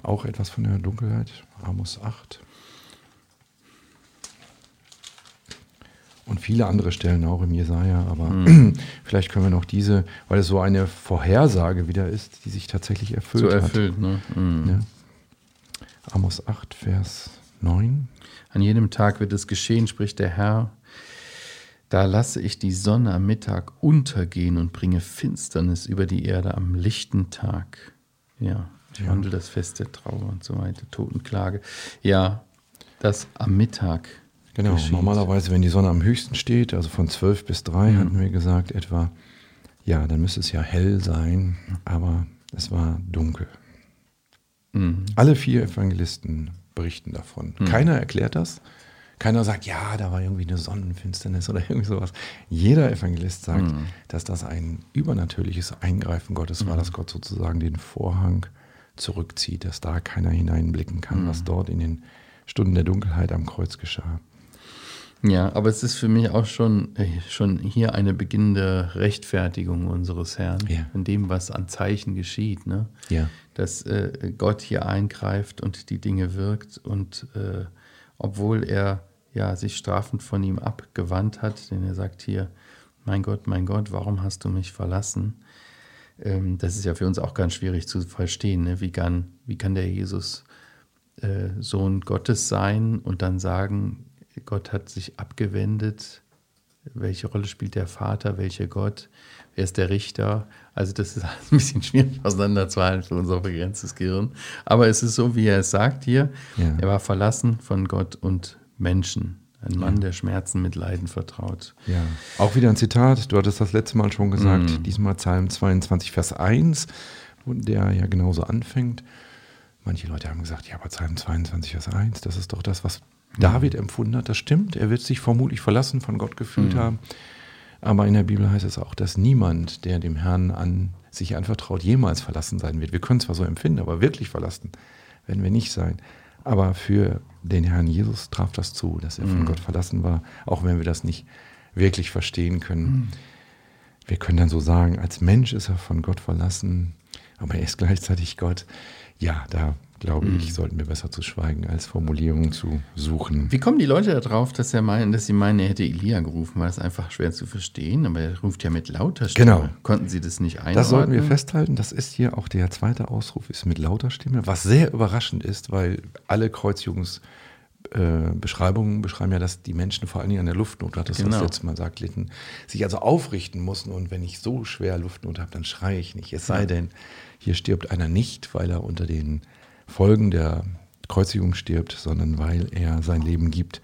auch 0.03 0.25
etwas 0.25 0.49
von 0.49 0.63
der 0.65 0.77
Dunkelheit. 0.77 1.31
Amos 1.63 1.99
8. 2.01 2.39
Und 6.25 6.39
viele 6.39 6.67
andere 6.67 6.91
Stellen 6.91 7.25
auch 7.25 7.41
im 7.41 7.51
Jesaja, 7.53 8.05
aber 8.07 8.31
vielleicht 9.03 9.31
können 9.31 9.45
wir 9.45 9.49
noch 9.49 9.65
diese, 9.65 10.05
weil 10.27 10.39
es 10.39 10.47
so 10.47 10.59
eine 10.59 10.85
Vorhersage 10.85 11.87
wieder 11.87 12.07
ist, 12.07 12.45
die 12.45 12.51
sich 12.51 12.67
tatsächlich 12.67 13.15
erfüllt 13.15 13.45
So 13.45 13.47
hat. 13.55 13.63
erfüllt, 13.63 13.97
ne? 13.99 14.19
Mhm. 14.35 14.63
Ja. 14.67 14.79
Amos 16.11 16.45
8, 16.47 16.73
Vers 16.73 17.29
9. 17.61 18.07
An 18.49 18.61
jedem 18.61 18.89
Tag 18.89 19.19
wird 19.19 19.33
es 19.33 19.47
geschehen, 19.47 19.87
spricht 19.87 20.19
der 20.19 20.29
Herr. 20.29 20.71
Da 21.89 22.05
lasse 22.05 22.41
ich 22.41 22.59
die 22.59 22.71
Sonne 22.71 23.13
am 23.13 23.25
Mittag 23.25 23.71
untergehen 23.83 24.57
und 24.57 24.73
bringe 24.73 25.01
Finsternis 25.01 25.85
über 25.85 26.05
die 26.05 26.25
Erde 26.25 26.55
am 26.55 26.75
lichten 26.75 27.29
Tag. 27.31 27.93
Ja, 28.39 28.69
ich 28.93 28.99
Ja. 28.99 29.07
wandle 29.07 29.31
das 29.31 29.49
Fest 29.49 29.79
der 29.79 29.91
Trauer 29.91 30.23
und 30.29 30.43
so 30.43 30.57
weiter, 30.57 30.83
Totenklage. 30.91 31.61
Ja, 32.01 32.43
das 32.99 33.27
am 33.35 33.57
Mittag. 33.57 34.07
Genau, 34.53 34.73
geschieht. 34.73 34.91
normalerweise, 34.91 35.51
wenn 35.51 35.61
die 35.61 35.69
Sonne 35.69 35.89
am 35.89 36.03
höchsten 36.03 36.35
steht, 36.35 36.73
also 36.73 36.89
von 36.89 37.07
12 37.07 37.45
bis 37.45 37.63
3 37.63 37.91
Mhm. 37.91 37.97
hatten 37.97 38.19
wir 38.19 38.29
gesagt 38.29 38.71
etwa, 38.71 39.11
ja, 39.85 40.05
dann 40.07 40.21
müsste 40.21 40.39
es 40.41 40.51
ja 40.51 40.61
hell 40.61 41.01
sein, 41.03 41.57
aber 41.85 42.25
es 42.55 42.69
war 42.71 42.99
dunkel. 43.09 43.47
Mhm. 44.73 45.05
Alle 45.15 45.35
vier 45.35 45.63
Evangelisten 45.63 46.51
berichten 46.75 47.11
davon. 47.13 47.55
Keiner 47.65 47.93
erklärt 47.97 48.35
das. 48.35 48.61
Keiner 49.17 49.43
sagt, 49.43 49.65
ja, 49.65 49.97
da 49.97 50.13
war 50.13 50.21
irgendwie 50.21 50.47
eine 50.47 50.57
Sonnenfinsternis 50.57 51.49
oder 51.49 51.59
irgendwie 51.69 51.87
sowas. 51.87 52.13
Jeder 52.49 52.89
Evangelist 52.91 53.43
sagt, 53.43 53.65
dass 54.07 54.23
das 54.23 54.45
ein 54.45 54.79
übernatürliches 54.93 55.73
Eingreifen 55.81 56.35
Gottes 56.35 56.65
war, 56.67 56.77
dass 56.77 56.93
Gott 56.93 57.09
sozusagen 57.09 57.59
den 57.59 57.75
Vorhang 57.75 58.45
zurückzieht, 58.95 59.65
dass 59.65 59.81
da 59.81 59.99
keiner 59.99 60.29
hineinblicken 60.29 61.01
kann, 61.01 61.27
was 61.27 61.43
dort 61.43 61.69
in 61.69 61.79
den 61.79 62.03
Stunden 62.45 62.75
der 62.75 62.83
Dunkelheit 62.85 63.31
am 63.33 63.45
Kreuz 63.45 63.77
geschah. 63.77 64.19
Ja, 65.21 65.53
aber 65.53 65.69
es 65.69 65.83
ist 65.83 65.95
für 65.95 66.07
mich 66.07 66.29
auch 66.29 66.45
schon, 66.45 66.95
äh, 66.95 67.19
schon 67.27 67.57
hier 67.59 67.93
eine 67.93 68.13
beginnende 68.13 68.91
Rechtfertigung 68.95 69.87
unseres 69.87 70.37
Herrn, 70.39 70.59
Ja. 70.67 70.85
in 70.93 71.03
dem, 71.03 71.27
was 71.29 71.51
an 71.51 71.67
Zeichen 71.67 72.15
geschieht. 72.15 72.65
Ne? 72.67 72.87
Ja. 73.09 73.29
dass 73.55 73.81
äh, 73.81 74.31
Gott 74.37 74.61
hier 74.61 74.85
eingreift 74.85 75.59
und 75.59 75.89
die 75.89 75.99
Dinge 75.99 76.35
wirkt 76.35 76.77
und 76.77 77.27
äh, 77.35 77.65
obwohl 78.17 78.63
er 78.63 79.03
ja 79.33 79.57
sich 79.57 79.75
strafend 79.75 80.23
von 80.23 80.41
ihm 80.43 80.59
abgewandt 80.59 81.41
hat, 81.41 81.69
denn 81.69 81.83
er 81.83 81.93
sagt 81.93 82.21
hier, 82.21 82.49
mein 83.03 83.21
Gott, 83.21 83.47
mein 83.47 83.65
Gott, 83.65 83.91
warum 83.91 84.23
hast 84.23 84.45
du 84.45 84.49
mich 84.49 84.71
verlassen? 84.71 85.41
Ähm, 86.21 86.57
das 86.57 86.77
ist 86.77 86.85
ja 86.85 86.95
für 86.95 87.05
uns 87.07 87.19
auch 87.19 87.33
ganz 87.33 87.53
schwierig 87.55 87.85
zu 87.87 87.99
verstehen. 88.01 88.63
Ne? 88.63 88.79
Wie, 88.79 88.91
kann, 88.91 89.33
wie 89.45 89.57
kann 89.57 89.75
der 89.75 89.89
Jesus 89.89 90.45
äh, 91.21 91.49
Sohn 91.59 91.99
Gottes 92.01 92.47
sein 92.47 92.99
und 92.99 93.21
dann 93.21 93.39
sagen, 93.39 94.05
Gott 94.45 94.73
hat 94.73 94.89
sich 94.89 95.19
abgewendet? 95.19 96.21
Welche 96.93 97.27
Rolle 97.27 97.45
spielt 97.45 97.75
der 97.75 97.87
Vater? 97.87 98.37
Welcher 98.37 98.67
Gott? 98.67 99.09
Wer 99.55 99.63
ist 99.63 99.77
der 99.77 99.89
Richter? 99.89 100.47
Also 100.73 100.93
das 100.93 101.17
ist 101.17 101.23
ein 101.51 101.57
bisschen 101.57 101.83
schwierig 101.83 102.19
auseinanderzuhalten 102.23 103.03
für 103.03 103.15
unser 103.15 103.41
begrenztes 103.41 103.95
Gehirn. 103.95 104.31
Aber 104.65 104.87
es 104.87 105.03
ist 105.03 105.15
so, 105.15 105.35
wie 105.35 105.47
er 105.47 105.59
es 105.59 105.71
sagt 105.71 106.05
hier. 106.05 106.29
Ja. 106.57 106.75
Er 106.79 106.87
war 106.87 106.99
verlassen 106.99 107.59
von 107.59 107.87
Gott 107.87 108.15
und 108.15 108.57
Menschen. 108.77 109.39
Ein 109.61 109.77
Mann, 109.77 109.99
der 109.99 110.13
Schmerzen 110.13 110.61
mit 110.61 110.75
Leiden 110.75 111.07
vertraut. 111.07 111.75
Ja. 111.85 112.01
Auch 112.37 112.55
wieder 112.55 112.69
ein 112.69 112.77
Zitat, 112.77 113.29
du 113.29 113.37
hattest 113.37 113.59
das 113.59 113.73
letzte 113.73 113.97
Mal 113.97 114.09
schon 114.13 114.31
gesagt, 114.31 114.85
diesmal 114.85 115.15
Psalm 115.15 115.49
22, 115.49 116.13
Vers 116.13 116.31
1, 116.31 116.87
wo 117.43 117.53
der 117.53 117.91
ja 117.91 118.07
genauso 118.07 118.43
anfängt. 118.43 119.03
Manche 119.83 120.07
Leute 120.07 120.29
haben 120.29 120.39
gesagt, 120.39 120.67
ja, 120.69 120.75
aber 120.75 120.87
Psalm 120.87 121.17
22, 121.17 121.71
Vers 121.71 121.89
1, 121.89 122.21
das 122.21 122.37
ist 122.37 122.53
doch 122.53 122.63
das, 122.63 122.85
was 122.85 123.01
David 123.37 123.75
empfunden 123.75 124.15
hat. 124.15 124.29
Das 124.29 124.37
stimmt, 124.37 124.75
er 124.75 124.89
wird 124.89 125.01
sich 125.01 125.19
vermutlich 125.19 125.61
verlassen 125.61 126.01
von 126.01 126.17
Gott 126.17 126.37
gefühlt 126.37 126.75
haben. 126.75 126.99
Aber 127.81 128.07
in 128.07 128.13
der 128.13 128.23
Bibel 128.23 128.49
heißt 128.49 128.65
es 128.65 128.77
auch, 128.77 128.93
dass 128.93 129.17
niemand, 129.17 129.85
der 129.85 129.99
dem 129.99 130.17
Herrn 130.17 130.51
an 130.51 130.89
sich 131.11 131.35
anvertraut, 131.35 131.83
jemals 131.83 132.21
verlassen 132.21 132.59
sein 132.59 132.81
wird. 132.81 132.91
Wir 132.91 132.99
können 132.99 133.19
zwar 133.19 133.35
so 133.35 133.43
empfinden, 133.43 133.79
aber 133.79 134.01
wirklich 134.01 134.29
verlassen 134.29 134.71
werden 135.25 135.43
wir 135.43 135.51
nicht 135.51 135.71
sein. 135.71 135.97
Aber 136.43 136.73
für 136.73 137.21
den 137.43 137.63
Herrn 137.63 137.87
Jesus 137.87 138.29
traf 138.29 138.51
das 138.51 138.73
zu, 138.73 138.99
dass 139.01 139.19
er 139.19 139.27
von 139.27 139.45
Gott 139.45 139.59
verlassen 139.59 140.03
war, 140.03 140.23
auch 140.45 140.63
wenn 140.63 140.77
wir 140.77 140.85
das 140.85 141.03
nicht 141.03 141.25
wirklich 141.73 142.11
verstehen 142.11 142.59
können. 142.59 143.11
Wir 144.05 144.17
können 144.17 144.37
dann 144.37 144.49
so 144.49 144.59
sagen, 144.59 144.99
als 144.99 145.21
Mensch 145.21 145.53
ist 145.53 145.69
er 145.69 145.77
von 145.77 146.01
Gott 146.01 146.19
verlassen, 146.19 146.93
aber 147.37 147.55
er 147.55 147.61
ist 147.61 147.77
gleichzeitig 147.77 148.37
Gott. 148.37 148.65
Ja, 149.19 149.45
da 149.49 149.75
glaube 149.99 150.27
mhm. 150.27 150.37
ich, 150.37 150.53
sollten 150.53 150.79
wir 150.79 150.85
besser 150.85 151.11
zu 151.11 151.21
schweigen, 151.21 151.67
als 151.67 151.85
Formulierungen 151.85 152.51
zu 152.51 152.81
suchen. 152.95 153.51
Wie 153.51 153.59
kommen 153.59 153.79
die 153.79 153.85
Leute 153.85 154.19
darauf, 154.19 154.53
dass, 154.53 154.73
er 154.73 154.81
meinen, 154.81 155.11
dass 155.11 155.25
sie 155.25 155.33
meinen, 155.33 155.59
er 155.59 155.69
hätte 155.69 155.83
Elia 155.83 156.19
gerufen? 156.21 156.59
War 156.59 156.67
das 156.67 156.79
einfach 156.79 157.11
schwer 157.11 157.31
zu 157.31 157.45
verstehen? 157.45 158.05
Aber 158.05 158.19
er 158.19 158.39
ruft 158.39 158.63
ja 158.63 158.69
mit 158.69 158.89
lauter 158.89 159.29
Stimme. 159.29 159.45
Genau. 159.45 159.69
Konnten 159.83 160.09
sie 160.09 160.21
das 160.21 160.39
nicht 160.39 160.57
einordnen? 160.57 160.75
Das 160.75 160.89
sollten 160.89 161.11
wir 161.11 161.23
festhalten. 161.23 161.75
Das 161.75 161.91
ist 161.91 162.13
hier 162.13 162.37
auch 162.37 162.47
der 162.47 162.69
zweite 162.69 163.09
Ausruf, 163.09 163.49
ist 163.49 163.65
mit 163.65 163.77
lauter 163.77 164.09
Stimme, 164.09 164.45
was 164.47 164.63
sehr 164.63 164.93
überraschend 164.93 165.43
ist, 165.43 165.71
weil 165.71 166.01
alle 166.27 166.47
Kreuzjungs- 166.47 167.21
äh, 167.91 168.35
Beschreibungen 168.35 169.01
beschreiben 169.01 169.31
ja, 169.31 169.39
dass 169.39 169.63
die 169.63 169.73
Menschen 169.73 170.07
vor 170.07 170.21
allen 170.21 170.29
Dingen 170.29 170.41
an 170.41 170.45
der 170.45 170.55
Luftnot, 170.55 170.97
hat 170.97 171.09
das 171.09 171.17
genau. 171.17 171.31
das 171.31 171.41
letzte 171.41 171.65
Mal 171.65 171.77
sagt, 171.77 172.01
litten, 172.01 172.29
sich 172.67 172.83
also 172.83 172.99
aufrichten 172.99 173.61
mussten 173.61 173.91
und 173.91 174.11
wenn 174.11 174.21
ich 174.21 174.39
so 174.39 174.65
schwer 174.65 174.97
Luftnot 174.97 175.39
habe, 175.39 175.49
dann 175.51 175.63
schreie 175.63 175.97
ich 175.97 176.13
nicht. 176.13 176.33
Es 176.33 176.45
sei 176.45 176.65
denn, 176.65 176.89
hier 177.39 177.53
stirbt 177.53 177.89
einer 177.89 178.09
nicht, 178.09 178.53
weil 178.53 178.69
er 178.69 178.83
unter 178.83 179.05
den 179.05 179.41
Folgen 179.89 180.31
der 180.31 180.63
Kreuzigung 181.07 181.55
stirbt, 181.55 181.91
sondern 181.91 182.37
weil 182.37 182.67
er 182.71 183.01
sein 183.01 183.21
Leben 183.21 183.51
gibt. 183.51 183.81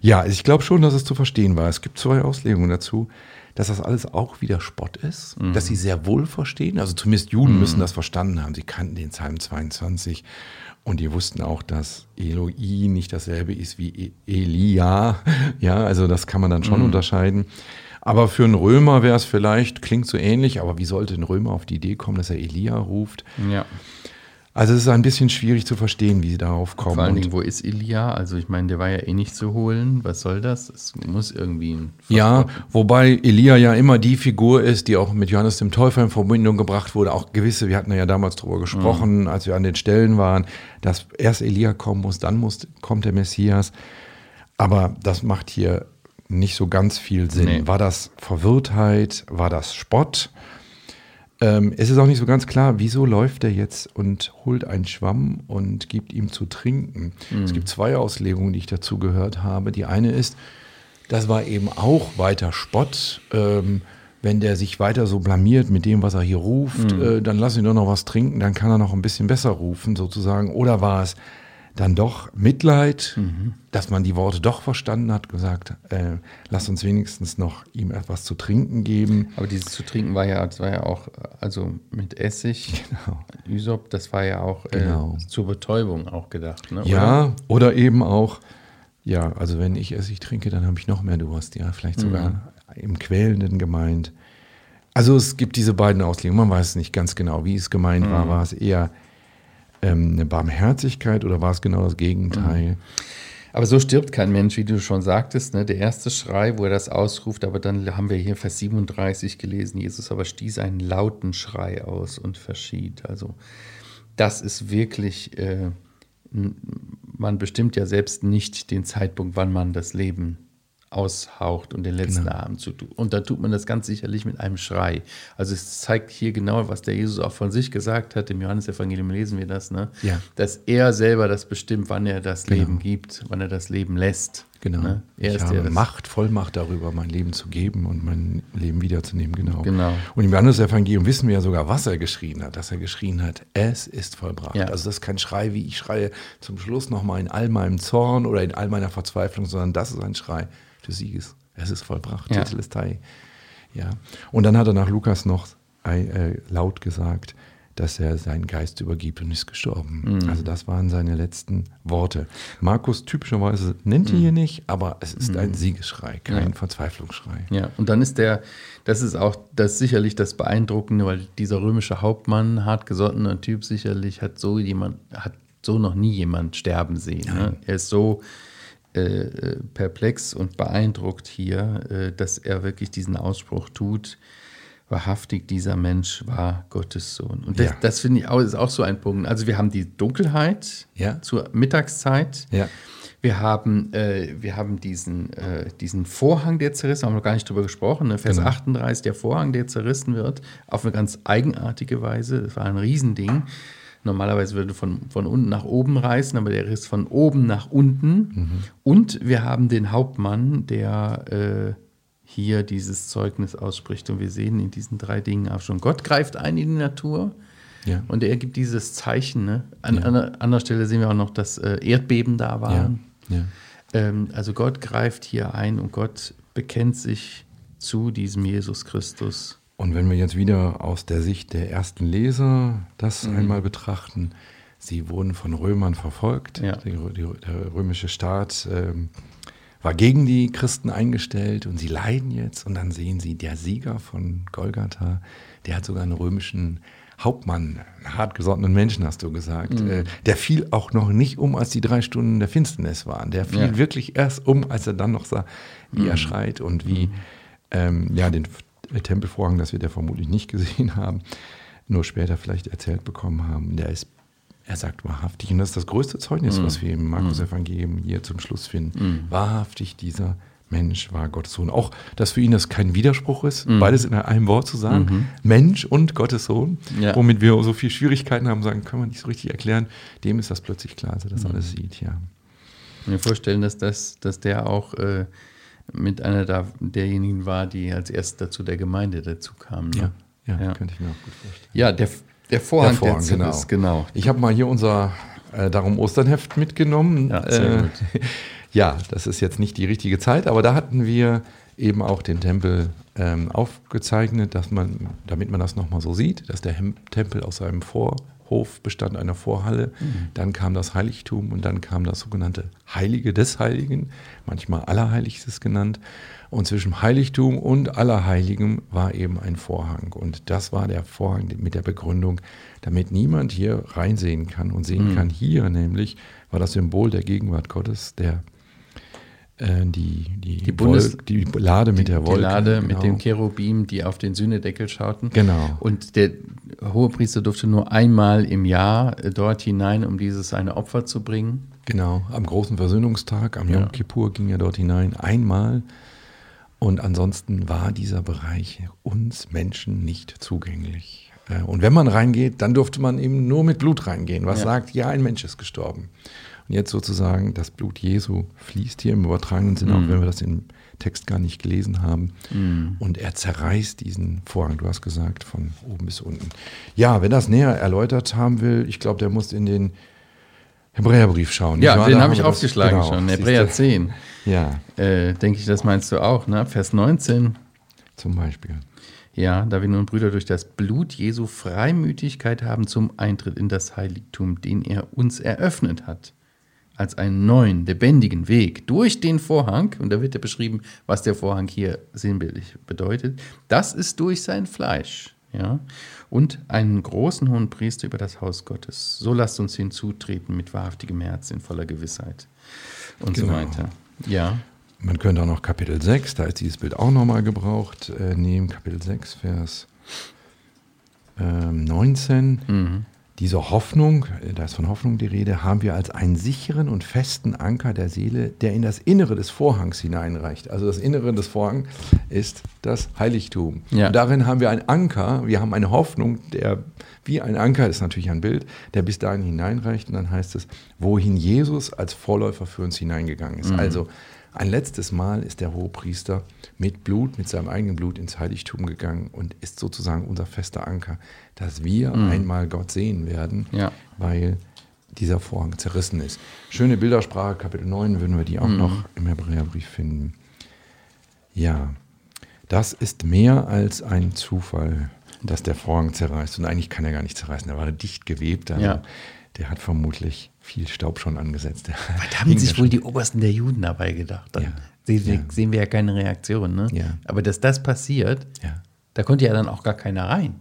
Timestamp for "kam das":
310.52-310.94, 311.80-312.20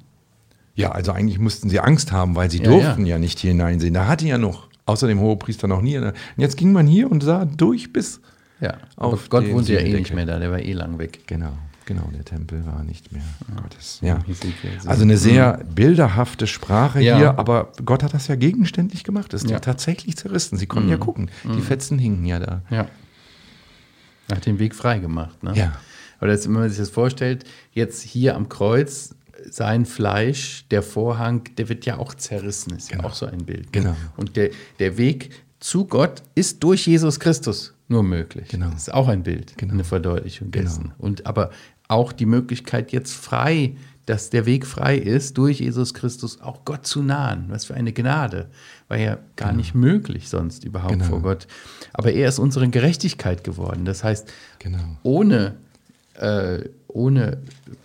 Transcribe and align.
Ja, 0.76 0.92
also 0.92 1.12
eigentlich 1.12 1.40
mussten 1.40 1.70
sie 1.70 1.80
Angst 1.80 2.12
haben, 2.12 2.36
weil 2.36 2.52
sie 2.52 2.60
durften 2.60 3.06
ja. 3.06 3.18
nicht 3.18 3.40
hier 3.40 3.52
hineinsehen. 3.52 3.94
Da 3.94 4.08
hatte 4.08 4.28
ja 4.28 4.38
noch, 4.38 4.68
außer 4.86 5.08
dem 5.08 5.20
Hohepriester 5.20 5.68
noch 5.68 5.82
nie. 5.82 5.98
Und 5.98 6.14
jetzt 6.38 6.58
ging 6.58 6.72
man 6.74 6.86
hier 6.88 7.10
und 7.10 7.24
sah 7.24 7.46
durch 7.46 7.94
bis. 7.94 8.20
Ja. 8.60 8.78
Aber 8.98 9.14
Auf 9.14 9.30
Gott 9.30 9.50
wohnte 9.52 9.74
ja 9.74 9.80
eh 9.80 9.94
nicht 9.94 10.14
mehr 10.14 10.26
da, 10.26 10.40
der 10.40 10.52
war 10.52 10.60
eh 10.60 10.74
lang 10.74 10.98
weg. 11.00 11.22
Genau, 11.28 11.54
genau, 11.86 12.10
der 12.14 12.24
Tempel 12.26 12.66
war 12.66 12.84
nicht 12.84 13.12
mehr 13.12 13.24
Gottes. 13.62 14.00
Ja. 14.02 14.20
Also 14.86 15.04
eine 15.04 15.18
sehr 15.18 15.64
bilderhafte 15.74 16.48
Sprache 16.48 17.02
Ja. 17.02 17.18
hier, 17.18 17.40
aber 17.40 17.72
Gott 17.86 18.04
hat 18.04 18.14
das 18.14 18.28
ja 18.28 18.36
gegenständlich 18.36 19.04
gemacht. 19.04 19.34
Es 19.34 19.44
ist 19.44 19.50
Ja. 19.50 19.58
ja 19.58 19.60
tatsächlich 19.60 20.18
zerrissen. 20.18 20.58
Sie 20.58 20.66
konnten 20.68 20.90
ja 20.90 20.98
gucken. 20.98 21.30
Die 21.44 21.62
Fetzen 21.62 22.00
hingen 22.00 22.26
ja 22.26 22.40
da. 22.40 22.62
Ja. 22.70 22.88
Er 24.30 24.38
hat 24.38 24.46
den 24.46 24.60
Weg 24.60 24.74
frei 24.76 25.00
gemacht. 25.00 25.42
Ne? 25.44 25.54
Ja. 25.56 25.74
Aber 26.20 26.28
das, 26.28 26.46
wenn 26.46 26.54
man 26.54 26.70
sich 26.70 26.78
das 26.80 26.90
vorstellt, 26.90 27.44
jetzt 27.74 28.02
hier 28.02 28.36
am 28.36 28.48
Kreuz, 28.50 29.16
sein 29.50 29.86
Fleisch, 29.86 30.66
der 30.72 30.82
Vorhang, 30.82 31.44
der 31.58 31.68
wird 31.68 31.86
ja 31.86 31.98
auch 31.98 32.14
zerrissen. 32.14 32.78
Ist 32.78 32.90
ja 32.92 32.98
Genau. 32.98 33.10
auch 33.10 33.14
so 33.14 33.26
ein 33.26 33.44
Bild. 33.46 33.74
Genau. 33.74 33.96
Und 34.16 34.38
der, 34.38 34.52
der 34.80 34.98
Weg 34.98 35.32
zu 35.60 35.86
Gott 35.86 36.24
ist 36.36 36.64
durch 36.64 36.88
Jesus 36.88 37.20
Christus 37.20 37.74
nur 37.88 38.04
möglich. 38.04 38.50
Genau. 38.50 38.70
Das 38.72 38.84
ist 38.84 38.94
auch 38.94 39.08
ein 39.08 39.24
Bild, 39.24 39.58
Genau. 39.58 39.74
eine 39.74 39.84
Verdeutlichung 39.84 40.52
Genau. 40.52 40.66
dessen. 40.66 40.92
Und 40.98 41.26
aber 41.26 41.52
auch 41.88 42.12
die 42.14 42.26
Möglichkeit 42.26 42.92
jetzt 42.92 43.14
frei, 43.14 43.76
dass 44.06 44.30
der 44.30 44.46
Weg 44.46 44.66
frei 44.66 44.98
ist, 44.98 45.38
durch 45.38 45.60
Jesus 45.60 45.94
Christus 45.94 46.42
auch 46.42 46.66
Gott 46.66 46.86
zu 46.86 47.02
nahen. 47.02 47.46
Was 47.50 47.66
für 47.66 47.74
eine 47.74 47.94
Gnade. 47.94 48.48
War 48.90 48.98
ja 48.98 49.18
gar 49.38 49.54
nicht 49.54 49.76
möglich 49.76 50.28
sonst 50.28 50.64
überhaupt 50.66 50.94
Genau. 50.94 51.06
vor 51.06 51.22
Gott. 51.22 51.48
Aber 51.94 52.12
er 52.12 52.28
ist 52.28 52.40
unsere 52.40 52.68
Gerechtigkeit 52.68 53.44
geworden. 53.44 53.86
Das 53.86 54.04
heißt, 54.04 54.32
Genau. 54.60 54.80
ohne, 55.04 55.56
äh, 56.16 56.64
ohne 56.88 57.38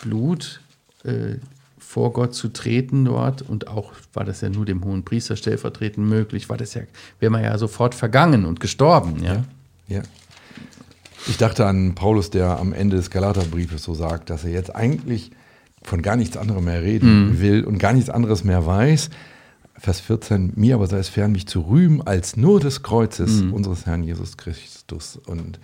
Blut 0.03 0.61
äh, 1.05 1.37
vor 1.79 2.13
Gott 2.13 2.35
zu 2.35 2.49
treten 2.49 3.05
dort 3.05 3.43
und 3.43 3.69
auch 3.69 3.93
war 4.13 4.25
das 4.25 4.41
ja 4.41 4.49
nur 4.51 4.65
dem 4.67 4.85
hohen 4.85 5.05
Priester 5.05 5.37
stellvertretend 5.37 6.07
möglich, 6.07 6.49
war 6.51 6.57
das 6.57 6.75
ja, 6.75 6.83
wäre 7.21 7.31
man 7.31 7.43
ja 7.45 7.57
sofort 7.57 7.95
vergangen 7.95 8.45
und 8.45 8.61
gestorben. 8.61 9.23
Ja? 9.23 9.35
Ja. 9.35 9.45
Ich 11.27 11.37
dachte 11.37 11.67
an 11.67 11.95
Paulus, 11.95 12.31
der 12.31 12.59
am 12.59 12.73
Ende 12.73 12.97
des 12.97 13.11
Galaterbriefes 13.11 13.83
so 13.83 13.95
sagt, 13.95 14.31
dass 14.31 14.45
er 14.45 14.51
jetzt 14.51 14.75
eigentlich 14.75 15.31
von 15.83 16.03
gar 16.03 16.17
nichts 16.17 16.37
anderem 16.37 16.65
mehr 16.65 16.83
reden 16.83 17.41
will 17.41 17.65
und 17.65 17.79
gar 17.79 17.93
nichts 17.93 18.11
anderes 18.11 18.45
mehr 18.45 18.67
weiß. 18.67 19.11
Vers 19.77 20.01
14, 20.01 20.53
mir 20.57 20.75
aber 20.75 20.87
sei 20.89 20.99
es 20.99 21.09
fern, 21.09 21.33
mich 21.33 21.47
zu 21.47 21.61
rühmen 21.61 22.03
als 22.03 22.37
nur 22.37 22.61
des 22.61 22.83
Kreuzes 22.83 23.43
unseres 23.43 23.87
Herrn 23.87 24.03
Jesus 24.03 24.37
Christus. 24.37 25.17
Und 25.17 25.61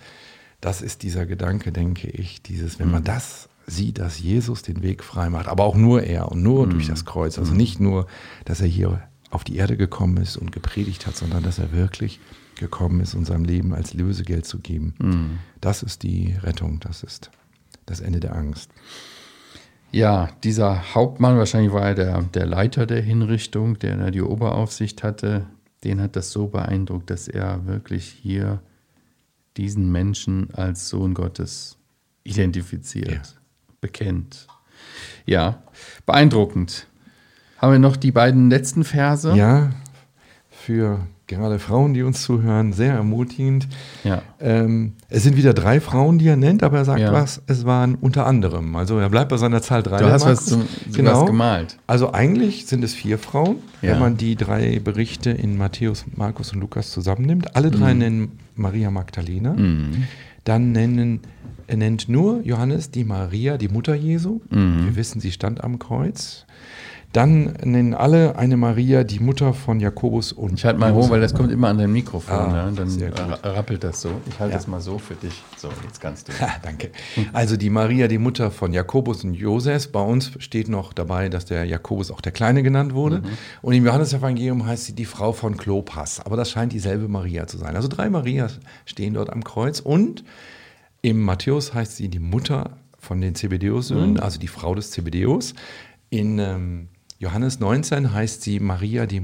das 0.61 0.81
ist 0.81 1.03
dieser 1.03 1.25
Gedanke, 1.25 1.71
denke 1.71 2.07
ich, 2.09 2.41
dieses, 2.41 2.79
wenn 2.79 2.89
man 2.89 3.03
das 3.03 3.49
sieht, 3.67 3.99
dass 3.99 4.19
Jesus 4.19 4.61
den 4.61 4.81
Weg 4.83 5.03
frei 5.03 5.29
macht, 5.29 5.47
aber 5.47 5.65
auch 5.65 5.75
nur 5.75 6.03
er 6.03 6.31
und 6.31 6.43
nur 6.43 6.67
durch 6.67 6.87
das 6.87 7.03
Kreuz. 7.03 7.37
Also 7.37 7.53
nicht 7.53 7.79
nur, 7.79 8.07
dass 8.45 8.61
er 8.61 8.67
hier 8.67 9.01
auf 9.31 9.43
die 9.43 9.57
Erde 9.57 9.75
gekommen 9.75 10.17
ist 10.17 10.37
und 10.37 10.51
gepredigt 10.51 11.07
hat, 11.07 11.17
sondern 11.17 11.43
dass 11.43 11.59
er 11.59 11.71
wirklich 11.73 12.19
gekommen 12.55 12.99
ist, 13.01 13.11
sein 13.11 13.43
Leben 13.43 13.73
als 13.73 13.93
Lösegeld 13.93 14.45
zu 14.45 14.59
geben. 14.59 14.93
Mhm. 14.99 15.39
Das 15.61 15.83
ist 15.83 16.03
die 16.03 16.35
Rettung, 16.41 16.79
das 16.79 17.03
ist 17.03 17.31
das 17.85 17.99
Ende 18.01 18.19
der 18.19 18.35
Angst. 18.35 18.71
Ja, 19.91 20.29
dieser 20.43 20.93
Hauptmann, 20.95 21.37
wahrscheinlich 21.37 21.71
war 21.71 21.83
er 21.85 21.95
der, 21.95 22.21
der 22.21 22.45
Leiter 22.45 22.85
der 22.85 23.01
Hinrichtung, 23.01 23.79
der 23.79 23.95
da 23.97 24.11
die 24.11 24.21
Oberaufsicht 24.21 25.03
hatte, 25.03 25.45
den 25.83 26.01
hat 26.01 26.15
das 26.15 26.31
so 26.31 26.47
beeindruckt, 26.47 27.09
dass 27.09 27.27
er 27.27 27.65
wirklich 27.65 28.05
hier 28.07 28.59
diesen 29.55 29.91
Menschen 29.91 30.53
als 30.53 30.89
Sohn 30.89 31.13
Gottes 31.13 31.77
identifiziert, 32.23 33.09
Ja. 33.11 33.21
bekennt. 33.79 34.47
Ja, 35.25 35.63
beeindruckend. 36.05 36.87
Haben 37.59 37.71
wir 37.73 37.79
noch 37.79 37.95
die 37.95 38.11
beiden 38.11 38.49
letzten 38.49 38.83
Verse? 38.83 39.33
Ja, 39.35 39.71
für 40.49 41.07
gerade 41.27 41.59
Frauen, 41.59 41.93
die 41.93 42.03
uns 42.03 42.21
zuhören, 42.21 42.73
sehr 42.73 42.93
ermutigend. 42.93 43.67
Ja. 44.03 44.21
Ähm, 44.39 44.93
es 45.09 45.23
sind 45.23 45.37
wieder 45.37 45.53
drei 45.53 45.79
Frauen, 45.81 46.17
die 46.19 46.27
er 46.27 46.35
nennt, 46.35 46.61
aber 46.63 46.77
er 46.77 46.85
sagt 46.85 46.99
Ja. 46.99 47.11
was, 47.11 47.41
es 47.47 47.65
waren 47.65 47.95
unter 47.95 48.25
anderem. 48.25 48.75
Also 48.75 48.97
er 48.99 49.09
bleibt 49.09 49.29
bei 49.29 49.37
seiner 49.37 49.61
Zahl 49.61 49.81
drei. 49.83 49.97
Du 49.97 50.09
hast 50.11 50.25
was, 50.25 50.45
zum, 50.45 50.63
genau. 50.93 51.21
was 51.21 51.25
gemalt. 51.25 51.77
Also 51.87 52.13
eigentlich 52.13 52.65
sind 52.67 52.83
es 52.83 52.93
vier 52.93 53.17
Frauen, 53.17 53.57
Ja. 53.81 53.91
wenn 53.91 53.99
man 53.99 54.17
die 54.17 54.35
drei 54.35 54.79
Berichte 54.79 55.31
in 55.31 55.57
Matthäus, 55.57 56.05
Markus 56.15 56.53
und 56.53 56.59
Lukas 56.59 56.91
zusammennimmt. 56.91 57.55
Alle 57.55 57.71
drei 57.71 57.93
nennen 57.93 58.39
Maria 58.55 58.91
Magdalena. 58.91 59.53
Mhm. 59.53 60.03
Dann 60.43 60.71
nennen, 60.73 61.21
er 61.67 61.77
nennt 61.77 62.07
nur 62.07 62.41
Johannes 62.43 62.91
die 62.91 63.03
Maria, 63.03 63.57
die 63.57 63.67
Mutter 63.67 63.95
Jesu. 63.95 64.41
Mhm. 64.51 64.85
Wir 64.85 64.95
wissen, 64.95 65.19
sie 65.19 65.31
stand 65.31 65.63
am 65.63 65.79
Kreuz. 65.79 66.45
Dann 67.15 67.53
nennen 67.63 67.93
alle 67.93 68.35
eine 68.37 68.57
Maria, 68.57 69.05
die 69.05 69.19
Mutter 69.19 69.53
von 69.53 69.79
Jakobus 69.79 70.33
und 70.33 70.55
Ich 70.55 70.65
halte 70.65 70.81
mal 70.81 70.93
hoch, 70.93 71.09
weil 71.09 71.21
das 71.21 71.33
kommt 71.33 71.49
immer 71.49 71.69
an 71.69 71.77
dein 71.77 71.93
Mikrofon. 71.93 72.35
Ah, 72.35 72.69
ne? 72.69 72.73
Dann 72.75 73.33
rappelt 73.41 73.85
das 73.85 74.01
so. 74.01 74.09
Ich 74.27 74.37
halte 74.37 74.51
Ja. 74.51 74.57
das 74.57 74.67
mal 74.67 74.81
so 74.81 74.97
für 74.97 75.15
dich. 75.15 75.41
So, 75.55 75.69
jetzt 75.85 76.01
kannst 76.01 76.27
du. 76.27 76.33
Ha, 76.41 76.55
danke. 76.61 76.91
Also 77.31 77.55
die 77.55 77.69
Maria, 77.69 78.09
die 78.09 78.17
Mutter 78.17 78.51
von 78.51 78.73
Jakobus 78.73 79.23
und 79.23 79.33
Joses. 79.33 79.87
Bei 79.87 80.01
uns 80.01 80.33
steht 80.39 80.67
noch 80.67 80.91
dabei, 80.91 81.29
dass 81.29 81.45
der 81.45 81.63
Jakobus 81.63 82.11
auch 82.11 82.19
der 82.19 82.33
Kleine 82.33 82.63
genannt 82.63 82.93
wurde. 82.93 83.21
Und 83.61 83.73
im 83.73 83.85
Johannesevangelium 83.85 84.65
heißt 84.65 84.83
sie 84.83 84.93
die 84.93 85.05
Frau 85.05 85.31
von 85.31 85.55
Klopas. 85.55 86.19
Aber 86.19 86.35
das 86.35 86.51
scheint 86.51 86.73
dieselbe 86.73 87.07
Maria 87.07 87.47
zu 87.47 87.57
sein. 87.57 87.77
Also 87.77 87.87
drei 87.87 88.09
Marias 88.09 88.59
stehen 88.83 89.13
dort 89.13 89.29
am 89.29 89.41
Kreuz. 89.45 89.79
Und 89.79 90.25
im 91.01 91.21
Matthäus 91.21 91.73
heißt 91.73 91.95
sie 91.95 92.09
die 92.09 92.19
Mutter 92.19 92.71
von 92.99 93.21
den 93.21 93.35
Zebedeus-Söhnen, 93.35 94.19
also 94.19 94.37
die 94.37 94.49
Frau 94.49 94.75
des 94.75 94.91
Zebedeus. 94.91 95.53
In 96.09 96.39
ähm, 96.39 96.89
Johannes 97.19 97.59
19 97.59 98.13
heißt 98.13 98.41
sie 98.41 98.59
Maria, 98.59 99.05
die, 99.05 99.21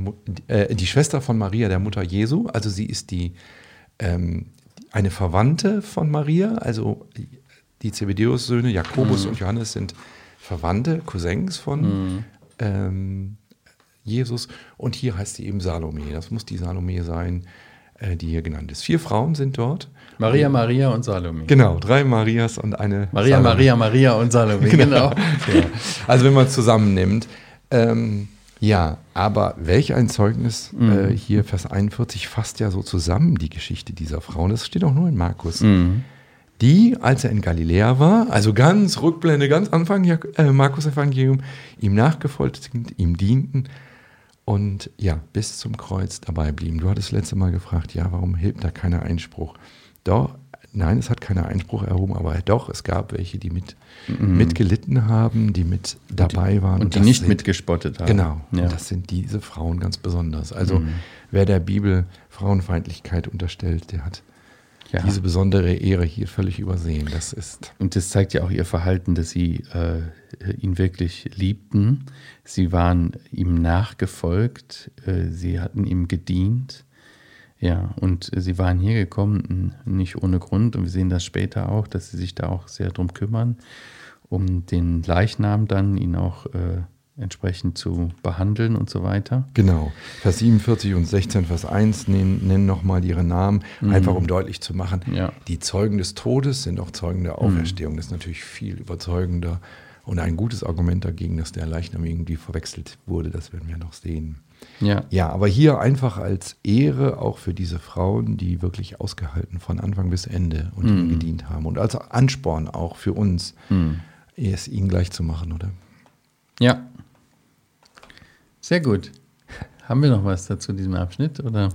äh, 0.47 0.73
die 0.75 0.87
Schwester 0.87 1.21
von 1.21 1.37
Maria, 1.37 1.67
der 1.67 1.79
Mutter 1.79 2.01
Jesu. 2.01 2.47
Also 2.47 2.69
sie 2.69 2.85
ist 2.85 3.11
die 3.11 3.33
ähm, 3.99 4.47
eine 4.91 5.11
Verwandte 5.11 5.81
von 5.81 6.09
Maria, 6.09 6.55
also 6.55 7.07
die- 7.17 7.91
Zebedeus-Söhne, 7.91 8.69
Jakobus 8.69 9.25
und 9.25 9.39
Johannes 9.39 9.71
sind 9.71 9.95
Verwandte, 10.37 11.01
Cousins 11.03 11.57
von 11.57 12.23
ähm, 12.59 13.37
Jesus. 14.03 14.47
Und 14.77 14.93
hier 14.95 15.17
heißt 15.17 15.35
sie 15.37 15.47
eben 15.47 15.59
Salome. 15.61 16.01
Das 16.13 16.29
muss 16.29 16.45
die 16.45 16.57
Salome 16.57 17.03
sein, 17.03 17.47
äh, 17.99 18.15
die 18.15 18.27
hier 18.27 18.43
genannt 18.43 18.71
ist. 18.71 18.83
Vier 18.83 18.99
Frauen 18.99 19.33
sind 19.33 19.57
dort. 19.57 19.89
Maria, 20.19 20.47
Maria 20.49 20.89
und 20.89 21.03
Salome. 21.03 21.45
Genau, 21.47 21.79
drei 21.79 22.03
Marias 22.03 22.59
und 22.59 22.79
eine 22.79 23.07
Maria, 23.11 23.37
Salome. 23.37 23.49
Maria, 23.55 23.75
Maria 23.75 24.13
und 24.13 24.31
Salome. 24.31 24.67
Genau. 24.69 25.09
Ja. 25.09 25.63
Also 26.05 26.25
wenn 26.25 26.33
man 26.33 26.45
es 26.45 26.53
zusammennimmt. 26.53 27.27
Ähm, 27.71 28.27
ja, 28.59 28.97
aber 29.15 29.55
welch 29.57 29.95
ein 29.95 30.07
Zeugnis 30.07 30.71
äh, 30.79 31.11
hier, 31.15 31.43
Vers 31.43 31.65
41, 31.65 32.27
fasst 32.27 32.59
ja 32.59 32.69
so 32.69 32.83
zusammen 32.83 33.35
die 33.35 33.49
Geschichte 33.49 33.91
dieser 33.93 34.21
Frauen. 34.21 34.51
Das 34.51 34.67
steht 34.67 34.83
auch 34.83 34.93
nur 34.93 35.09
in 35.09 35.17
Markus. 35.17 35.63
Die, 36.61 36.95
als 37.01 37.23
er 37.23 37.31
in 37.31 37.41
Galiläa 37.41 37.97
war, 37.97 38.29
also 38.29 38.53
ganz 38.53 39.01
Rückblende, 39.01 39.49
ganz 39.49 39.69
Anfang 39.69 40.03
äh, 40.03 40.51
Markus 40.51 40.85
Evangelium, 40.85 41.41
ihm 41.79 41.95
nachgefolgt 41.95 42.69
sind, 42.71 42.99
ihm 42.99 43.17
dienten 43.17 43.63
und 44.45 44.91
ja, 44.97 45.19
bis 45.33 45.57
zum 45.57 45.75
Kreuz 45.75 46.21
dabei 46.21 46.51
blieben. 46.51 46.79
Du 46.79 46.89
hattest 46.89 47.11
letzte 47.11 47.35
Mal 47.35 47.51
gefragt, 47.51 47.95
ja, 47.95 48.11
warum 48.11 48.35
hebt 48.35 48.63
da 48.63 48.69
keiner 48.69 49.01
Einspruch? 49.01 49.55
Doch, 50.03 50.35
nein, 50.73 50.97
es 50.97 51.09
hat 51.09 51.21
keiner 51.21 51.45
Einspruch 51.45 51.83
erhoben, 51.83 52.15
aber 52.15 52.35
doch, 52.45 52.69
es 52.69 52.83
gab 52.83 53.13
welche, 53.13 53.37
die 53.37 53.49
mit, 53.49 53.75
mitgelitten 54.19 55.07
haben, 55.07 55.53
die 55.53 55.63
mit 55.63 55.97
dabei 56.13 56.61
waren. 56.61 56.81
Und 56.81 56.95
die 56.95 56.99
das 56.99 57.05
nicht 57.05 57.19
sind- 57.19 57.29
mitgespottet 57.29 57.99
haben. 57.99 58.07
Genau, 58.07 58.41
Ja. 58.51 58.63
und 58.63 58.71
das 58.71 58.87
sind 58.87 59.09
diese 59.11 59.41
Frauen 59.41 59.79
ganz 59.79 59.97
besonders. 59.97 60.53
Also 60.53 60.79
Mhm. 60.79 60.89
wer 61.31 61.45
der 61.45 61.59
Bibel 61.59 62.05
Frauenfeindlichkeit 62.29 63.27
unterstellt, 63.27 63.91
der 63.91 64.05
hat 64.05 64.23
Ja. 64.91 65.01
diese 65.03 65.21
besondere 65.21 65.73
Ehre 65.73 66.03
hier 66.03 66.27
völlig 66.27 66.59
übersehen. 66.59 67.07
Das 67.11 67.31
ist 67.31 67.73
Und 67.79 67.95
das 67.95 68.09
zeigt 68.09 68.33
ja 68.33 68.43
auch 68.43 68.51
ihr 68.51 68.65
Verhalten, 68.65 69.15
dass 69.15 69.29
sie 69.29 69.63
äh, 69.73 70.01
ihn 70.59 70.77
wirklich 70.77 71.29
liebten. 71.35 72.05
Sie 72.43 72.71
waren 72.73 73.13
ihm 73.31 73.61
nachgefolgt, 73.61 74.91
äh, 75.05 75.29
sie 75.29 75.59
hatten 75.59 75.85
ihm 75.85 76.07
gedient. 76.07 76.83
Ja, 77.61 77.93
und 78.01 78.29
sie 78.35 78.57
waren 78.57 78.79
hier 78.79 78.95
gekommen, 78.95 79.73
n- 79.85 79.93
nicht 79.93 80.21
ohne 80.21 80.39
Grund. 80.39 80.75
Und 80.75 80.83
wir 80.83 80.89
sehen 80.89 81.09
das 81.09 81.23
später 81.23 81.69
auch, 81.71 81.87
dass 81.87 82.11
sie 82.11 82.17
sich 82.17 82.35
da 82.35 82.49
auch 82.49 82.67
sehr 82.67 82.89
drum 82.89 83.13
kümmern, 83.13 83.55
um 84.29 84.65
den 84.65 85.03
Leichnam 85.03 85.67
dann, 85.67 85.95
ihn 85.97 86.15
auch 86.15 86.47
äh, 86.47 86.81
entsprechend 87.17 87.77
zu 87.77 88.09
behandeln 88.23 88.75
und 88.75 88.89
so 88.89 89.03
weiter. 89.03 89.47
Genau. 89.53 89.91
Vers 90.21 90.39
47 90.39 90.95
und 90.95 91.05
16, 91.05 91.45
Vers 91.45 91.65
1 91.65 92.07
nennen, 92.07 92.47
nennen 92.47 92.65
nochmal 92.65 93.05
ihre 93.05 93.23
Namen, 93.23 93.61
einfach 93.81 94.15
um 94.15 94.25
deutlich 94.25 94.59
zu 94.61 94.73
machen, 94.75 95.01
Mhm. 95.05 95.13
Ja. 95.13 95.31
die 95.47 95.59
Zeugen 95.59 95.97
des 95.99 96.15
Todes 96.15 96.63
sind 96.63 96.79
auch 96.79 96.89
Zeugen 96.91 97.23
der 97.23 97.37
Auferstehung. 97.39 97.95
Das 97.97 98.05
ist 98.07 98.11
natürlich 98.11 98.43
viel 98.43 98.75
überzeugender 98.79 99.61
und 100.03 100.17
ein 100.17 100.35
gutes 100.35 100.63
Argument 100.63 101.05
dagegen, 101.05 101.37
dass 101.37 101.51
der 101.51 101.67
Leichnam 101.67 102.05
irgendwie 102.05 102.37
verwechselt 102.37 102.97
wurde. 103.05 103.29
Das 103.29 103.53
werden 103.53 103.67
wir 103.67 103.77
noch 103.77 103.93
sehen. 103.93 104.37
Ja, 104.79 105.05
Ja, 105.09 105.29
aber 105.29 105.47
hier 105.47 105.79
einfach 105.79 106.17
als 106.17 106.57
Ehre 106.63 107.19
auch 107.19 107.37
für 107.37 107.53
diese 107.53 107.79
Frauen, 107.79 108.37
die 108.37 108.61
wirklich 108.61 108.99
ausgehalten 108.99 109.59
von 109.59 109.79
Anfang 109.79 110.09
bis 110.09 110.25
Ende 110.25 110.71
und 110.75 110.87
ihnen 110.87 111.09
gedient 111.09 111.49
haben. 111.49 111.65
Und 111.65 111.77
als 111.77 111.95
Ansporn 111.95 112.67
auch 112.67 112.95
für 112.95 113.13
uns, 113.13 113.53
es 114.35 114.67
ihnen 114.67 114.87
gleich 114.87 115.11
zu 115.11 115.23
machen, 115.23 115.51
oder? 115.53 115.69
ja. 116.59 116.81
Sehr 118.63 118.79
gut. 118.79 119.11
Haben 119.85 120.03
wir 120.03 120.09
noch 120.11 120.23
was 120.23 120.45
dazu 120.47 120.71
diesem 120.71 120.93
Abschnitt? 120.93 121.39
Oder? 121.39 121.69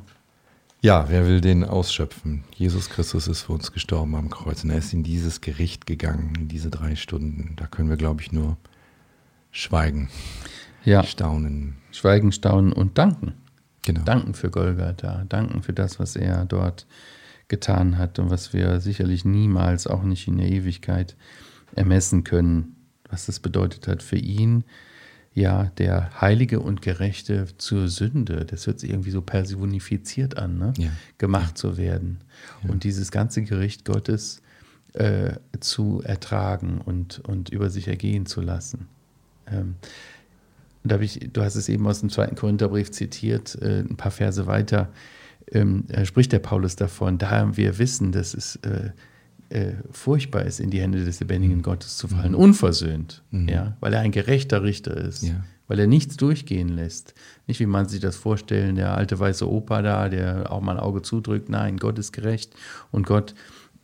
Ja, 0.83 1.07
wer 1.09 1.27
will 1.27 1.41
den 1.41 1.65
ausschöpfen? 1.65 2.45
Jesus 2.55 2.89
Christus 2.89 3.27
ist 3.27 3.43
für 3.43 3.53
uns 3.55 3.73
gestorben 3.73 4.15
am 4.15 4.31
Kreuz 4.31 4.63
und 4.63 4.71
er 4.71 4.79
ist 4.79 4.93
in 4.93 5.03
dieses 5.03 5.41
Gericht 5.41 5.87
gegangen, 5.87 6.33
in 6.39 6.49
diese 6.49 6.71
drei 6.71 6.95
Stunden. 6.95 7.55
Da 7.57 7.67
können 7.67 7.89
wir, 7.89 7.97
glaube 7.97 8.23
ich, 8.23 8.31
nur 8.31 8.57
schweigen, 9.51 10.09
Ja, 10.87 11.03
staunen. 11.03 11.75
schweigen, 11.91 12.33
staunen 12.33 12.73
und 12.73 12.97
danken. 12.97 13.35
Genau. 13.83 14.03
Danken 14.03 14.35
für 14.35 14.51
Golgatha, 14.51 15.25
danken 15.29 15.63
für 15.63 15.73
das, 15.73 15.99
was 15.99 16.17
er 16.17 16.45
dort 16.45 16.87
getan 17.49 17.99
hat 17.99 18.19
und 18.19 18.31
was 18.31 18.53
wir 18.53 18.81
sicherlich 18.81 19.25
niemals, 19.25 19.87
auch 19.87 20.03
nicht 20.03 20.27
in 20.29 20.39
der 20.39 20.49
Ewigkeit, 20.49 21.17
ermessen 21.75 22.25
können, 22.25 22.77
was 23.09 23.27
das 23.27 23.41
bedeutet 23.41 23.87
hat 23.89 24.03
für 24.03 24.17
ihn. 24.17 24.65
Ja, 25.35 25.65
der 25.77 26.21
Heilige 26.21 26.61
und 26.61 26.83
Gerechte 26.83 27.47
zur 27.59 27.89
Sünde, 27.89 28.45
das 28.47 28.67
hört 28.67 28.81
sich 28.81 28.91
irgendwie 28.91 29.11
so 29.11 29.21
personifiziert 29.21 30.39
an, 30.39 30.57
ne? 30.57 30.73
Ja. 30.79 30.91
gemacht 31.19 31.59
zu 31.59 31.77
werden. 31.77 32.21
Und 32.67 32.85
dieses 32.85 33.11
ganze 33.11 33.43
Gericht 33.43 33.85
Gottes 33.85 34.41
äh, 34.95 35.35
zu 35.61 36.01
ertragen 36.03 36.81
und, 36.81 37.21
und 37.21 37.51
über 37.51 37.69
sich 37.71 37.87
ergehen 37.87 38.25
zu 38.25 38.41
lassen. 38.41 38.89
Ähm, 39.47 39.75
da 40.89 40.95
habe 40.95 41.05
ich, 41.05 41.29
du 41.33 41.43
hast 41.43 41.55
es 41.57 41.69
eben 41.69 41.87
aus 41.87 42.01
dem 42.01 42.11
zweiten 42.11 42.37
Korintherbrief 42.37 42.91
zitiert, 42.91 43.57
äh, 43.61 43.81
ein 43.81 43.97
paar 43.97 44.11
Verse 44.11 44.47
weiter, 44.47 44.91
ähm, 45.53 45.85
äh, 45.89 46.05
spricht 46.05 46.33
der 46.33 46.39
Paulus 46.41 46.77
davon, 46.77 47.19
da 47.19 47.57
wir 47.57 47.79
wissen, 47.79 48.13
dass 48.13 48.35
es 48.35 48.57
äh, 48.57 48.91
äh, 49.49 49.75
furchtbar 49.93 50.43
ist, 50.45 50.59
in 50.61 50.71
die 50.71 50.81
Hände 50.81 51.05
des 51.05 51.21
lebendigen 51.21 51.63
Gottes 51.63 51.97
zu 51.97 52.09
fallen, 52.09 52.35
unversöhnt, 52.35 53.23
ja, 53.31 53.77
weil 53.81 53.93
er 53.95 54.01
ein 54.01 54.11
gerechter 54.11 54.65
Richter 54.65 54.97
ist, 54.97 55.23
Ja. 55.23 55.45
weil 55.69 55.79
er 55.79 55.87
nichts 55.87 56.17
durchgehen 56.17 56.69
lässt. 56.71 57.15
Nicht 57.47 57.61
wie 57.61 57.67
man 57.67 57.87
sich 57.89 58.01
das 58.01 58.17
vorstellen, 58.17 58.75
der 58.75 58.97
alte 58.97 59.21
weiße 59.21 59.49
Opa 59.49 59.83
da, 59.83 60.09
der 60.09 60.51
auch 60.51 60.61
mal 60.61 60.73
ein 60.73 60.81
Auge 60.83 61.03
zudrückt. 61.03 61.49
Nein, 61.49 61.77
Gott 61.77 61.97
ist 62.01 62.13
gerecht 62.13 62.55
und 62.91 63.07
Gott 63.07 63.35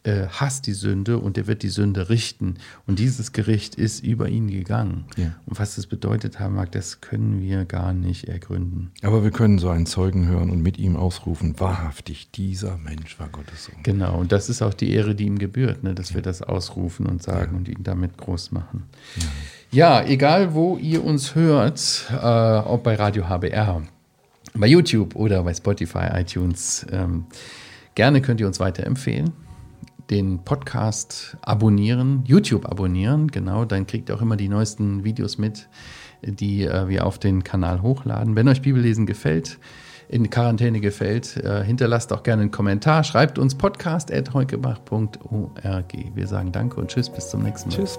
äh, 0.04 0.26
hasst 0.28 0.66
die 0.66 0.72
Sünde 0.72 1.18
und 1.18 1.38
er 1.38 1.46
wird 1.46 1.62
die 1.62 1.68
Sünde 1.68 2.08
richten. 2.08 2.56
Und 2.86 2.98
dieses 2.98 3.32
Gericht 3.32 3.74
ist 3.74 4.04
über 4.04 4.28
ihn 4.28 4.48
gegangen. 4.48 5.04
Ja. 5.16 5.34
Und 5.46 5.58
was 5.58 5.76
das 5.76 5.86
bedeutet 5.86 6.40
haben 6.40 6.56
mag, 6.56 6.72
das 6.72 7.00
können 7.00 7.40
wir 7.40 7.64
gar 7.64 7.92
nicht 7.92 8.28
ergründen. 8.28 8.90
Aber 9.02 9.22
wir 9.24 9.30
können 9.30 9.58
so 9.58 9.68
einen 9.68 9.86
Zeugen 9.86 10.26
hören 10.26 10.50
und 10.50 10.62
mit 10.62 10.78
ihm 10.78 10.96
ausrufen, 10.96 11.58
wahrhaftig, 11.58 12.30
dieser 12.30 12.78
Mensch 12.78 13.18
war 13.18 13.28
Gottes 13.28 13.64
Sohn. 13.64 13.76
Genau, 13.82 14.18
und 14.18 14.32
das 14.32 14.48
ist 14.48 14.62
auch 14.62 14.74
die 14.74 14.92
Ehre, 14.92 15.14
die 15.14 15.24
ihm 15.24 15.38
gebührt, 15.38 15.82
ne, 15.82 15.94
dass 15.94 16.14
wir 16.14 16.22
das 16.22 16.42
ausrufen 16.42 17.06
und 17.06 17.22
sagen 17.22 17.56
und 17.56 17.68
ihn 17.68 17.82
damit 17.82 18.16
groß 18.18 18.52
machen. 18.52 18.84
Ja, 19.70 20.04
egal 20.04 20.54
wo 20.54 20.76
ihr 20.76 21.04
uns 21.04 21.34
hört, 21.34 22.06
äh, 22.10 22.16
ob 22.16 22.82
bei 22.82 22.94
Radio 22.94 23.28
HBR 23.28 23.82
bei 24.54 24.66
YouTube 24.66 25.16
oder 25.16 25.42
bei 25.42 25.54
Spotify, 25.54 26.08
iTunes. 26.14 26.86
Ähm, 26.90 27.26
gerne 27.94 28.20
könnt 28.20 28.40
ihr 28.40 28.46
uns 28.46 28.60
weiterempfehlen. 28.60 29.32
Den 30.12 30.44
Podcast 30.44 31.36
abonnieren, 31.40 32.22
YouTube 32.26 32.66
abonnieren, 32.66 33.28
genau, 33.28 33.64
dann 33.64 33.86
kriegt 33.86 34.10
ihr 34.10 34.14
auch 34.14 34.20
immer 34.20 34.36
die 34.36 34.50
neuesten 34.50 35.04
Videos 35.04 35.38
mit, 35.38 35.70
die 36.20 36.64
äh, 36.64 36.86
wir 36.86 37.06
auf 37.06 37.18
den 37.18 37.44
Kanal 37.44 37.80
hochladen. 37.80 38.36
Wenn 38.36 38.46
euch 38.46 38.60
Bibellesen 38.60 39.06
gefällt, 39.06 39.58
in 40.10 40.28
Quarantäne 40.28 40.80
gefällt, 40.80 41.38
äh, 41.38 41.64
hinterlasst 41.64 42.12
auch 42.12 42.24
gerne 42.24 42.42
einen 42.42 42.50
Kommentar, 42.50 43.04
schreibt 43.04 43.38
uns 43.38 43.54
podcast.heukebach.org. 43.54 45.92
Wir 46.14 46.26
sagen 46.26 46.52
Danke 46.52 46.78
und 46.78 46.88
Tschüss, 46.88 47.08
bis 47.08 47.30
zum 47.30 47.42
nächsten 47.42 47.70
Mal. 47.70 47.76
Tschüss. 47.76 47.98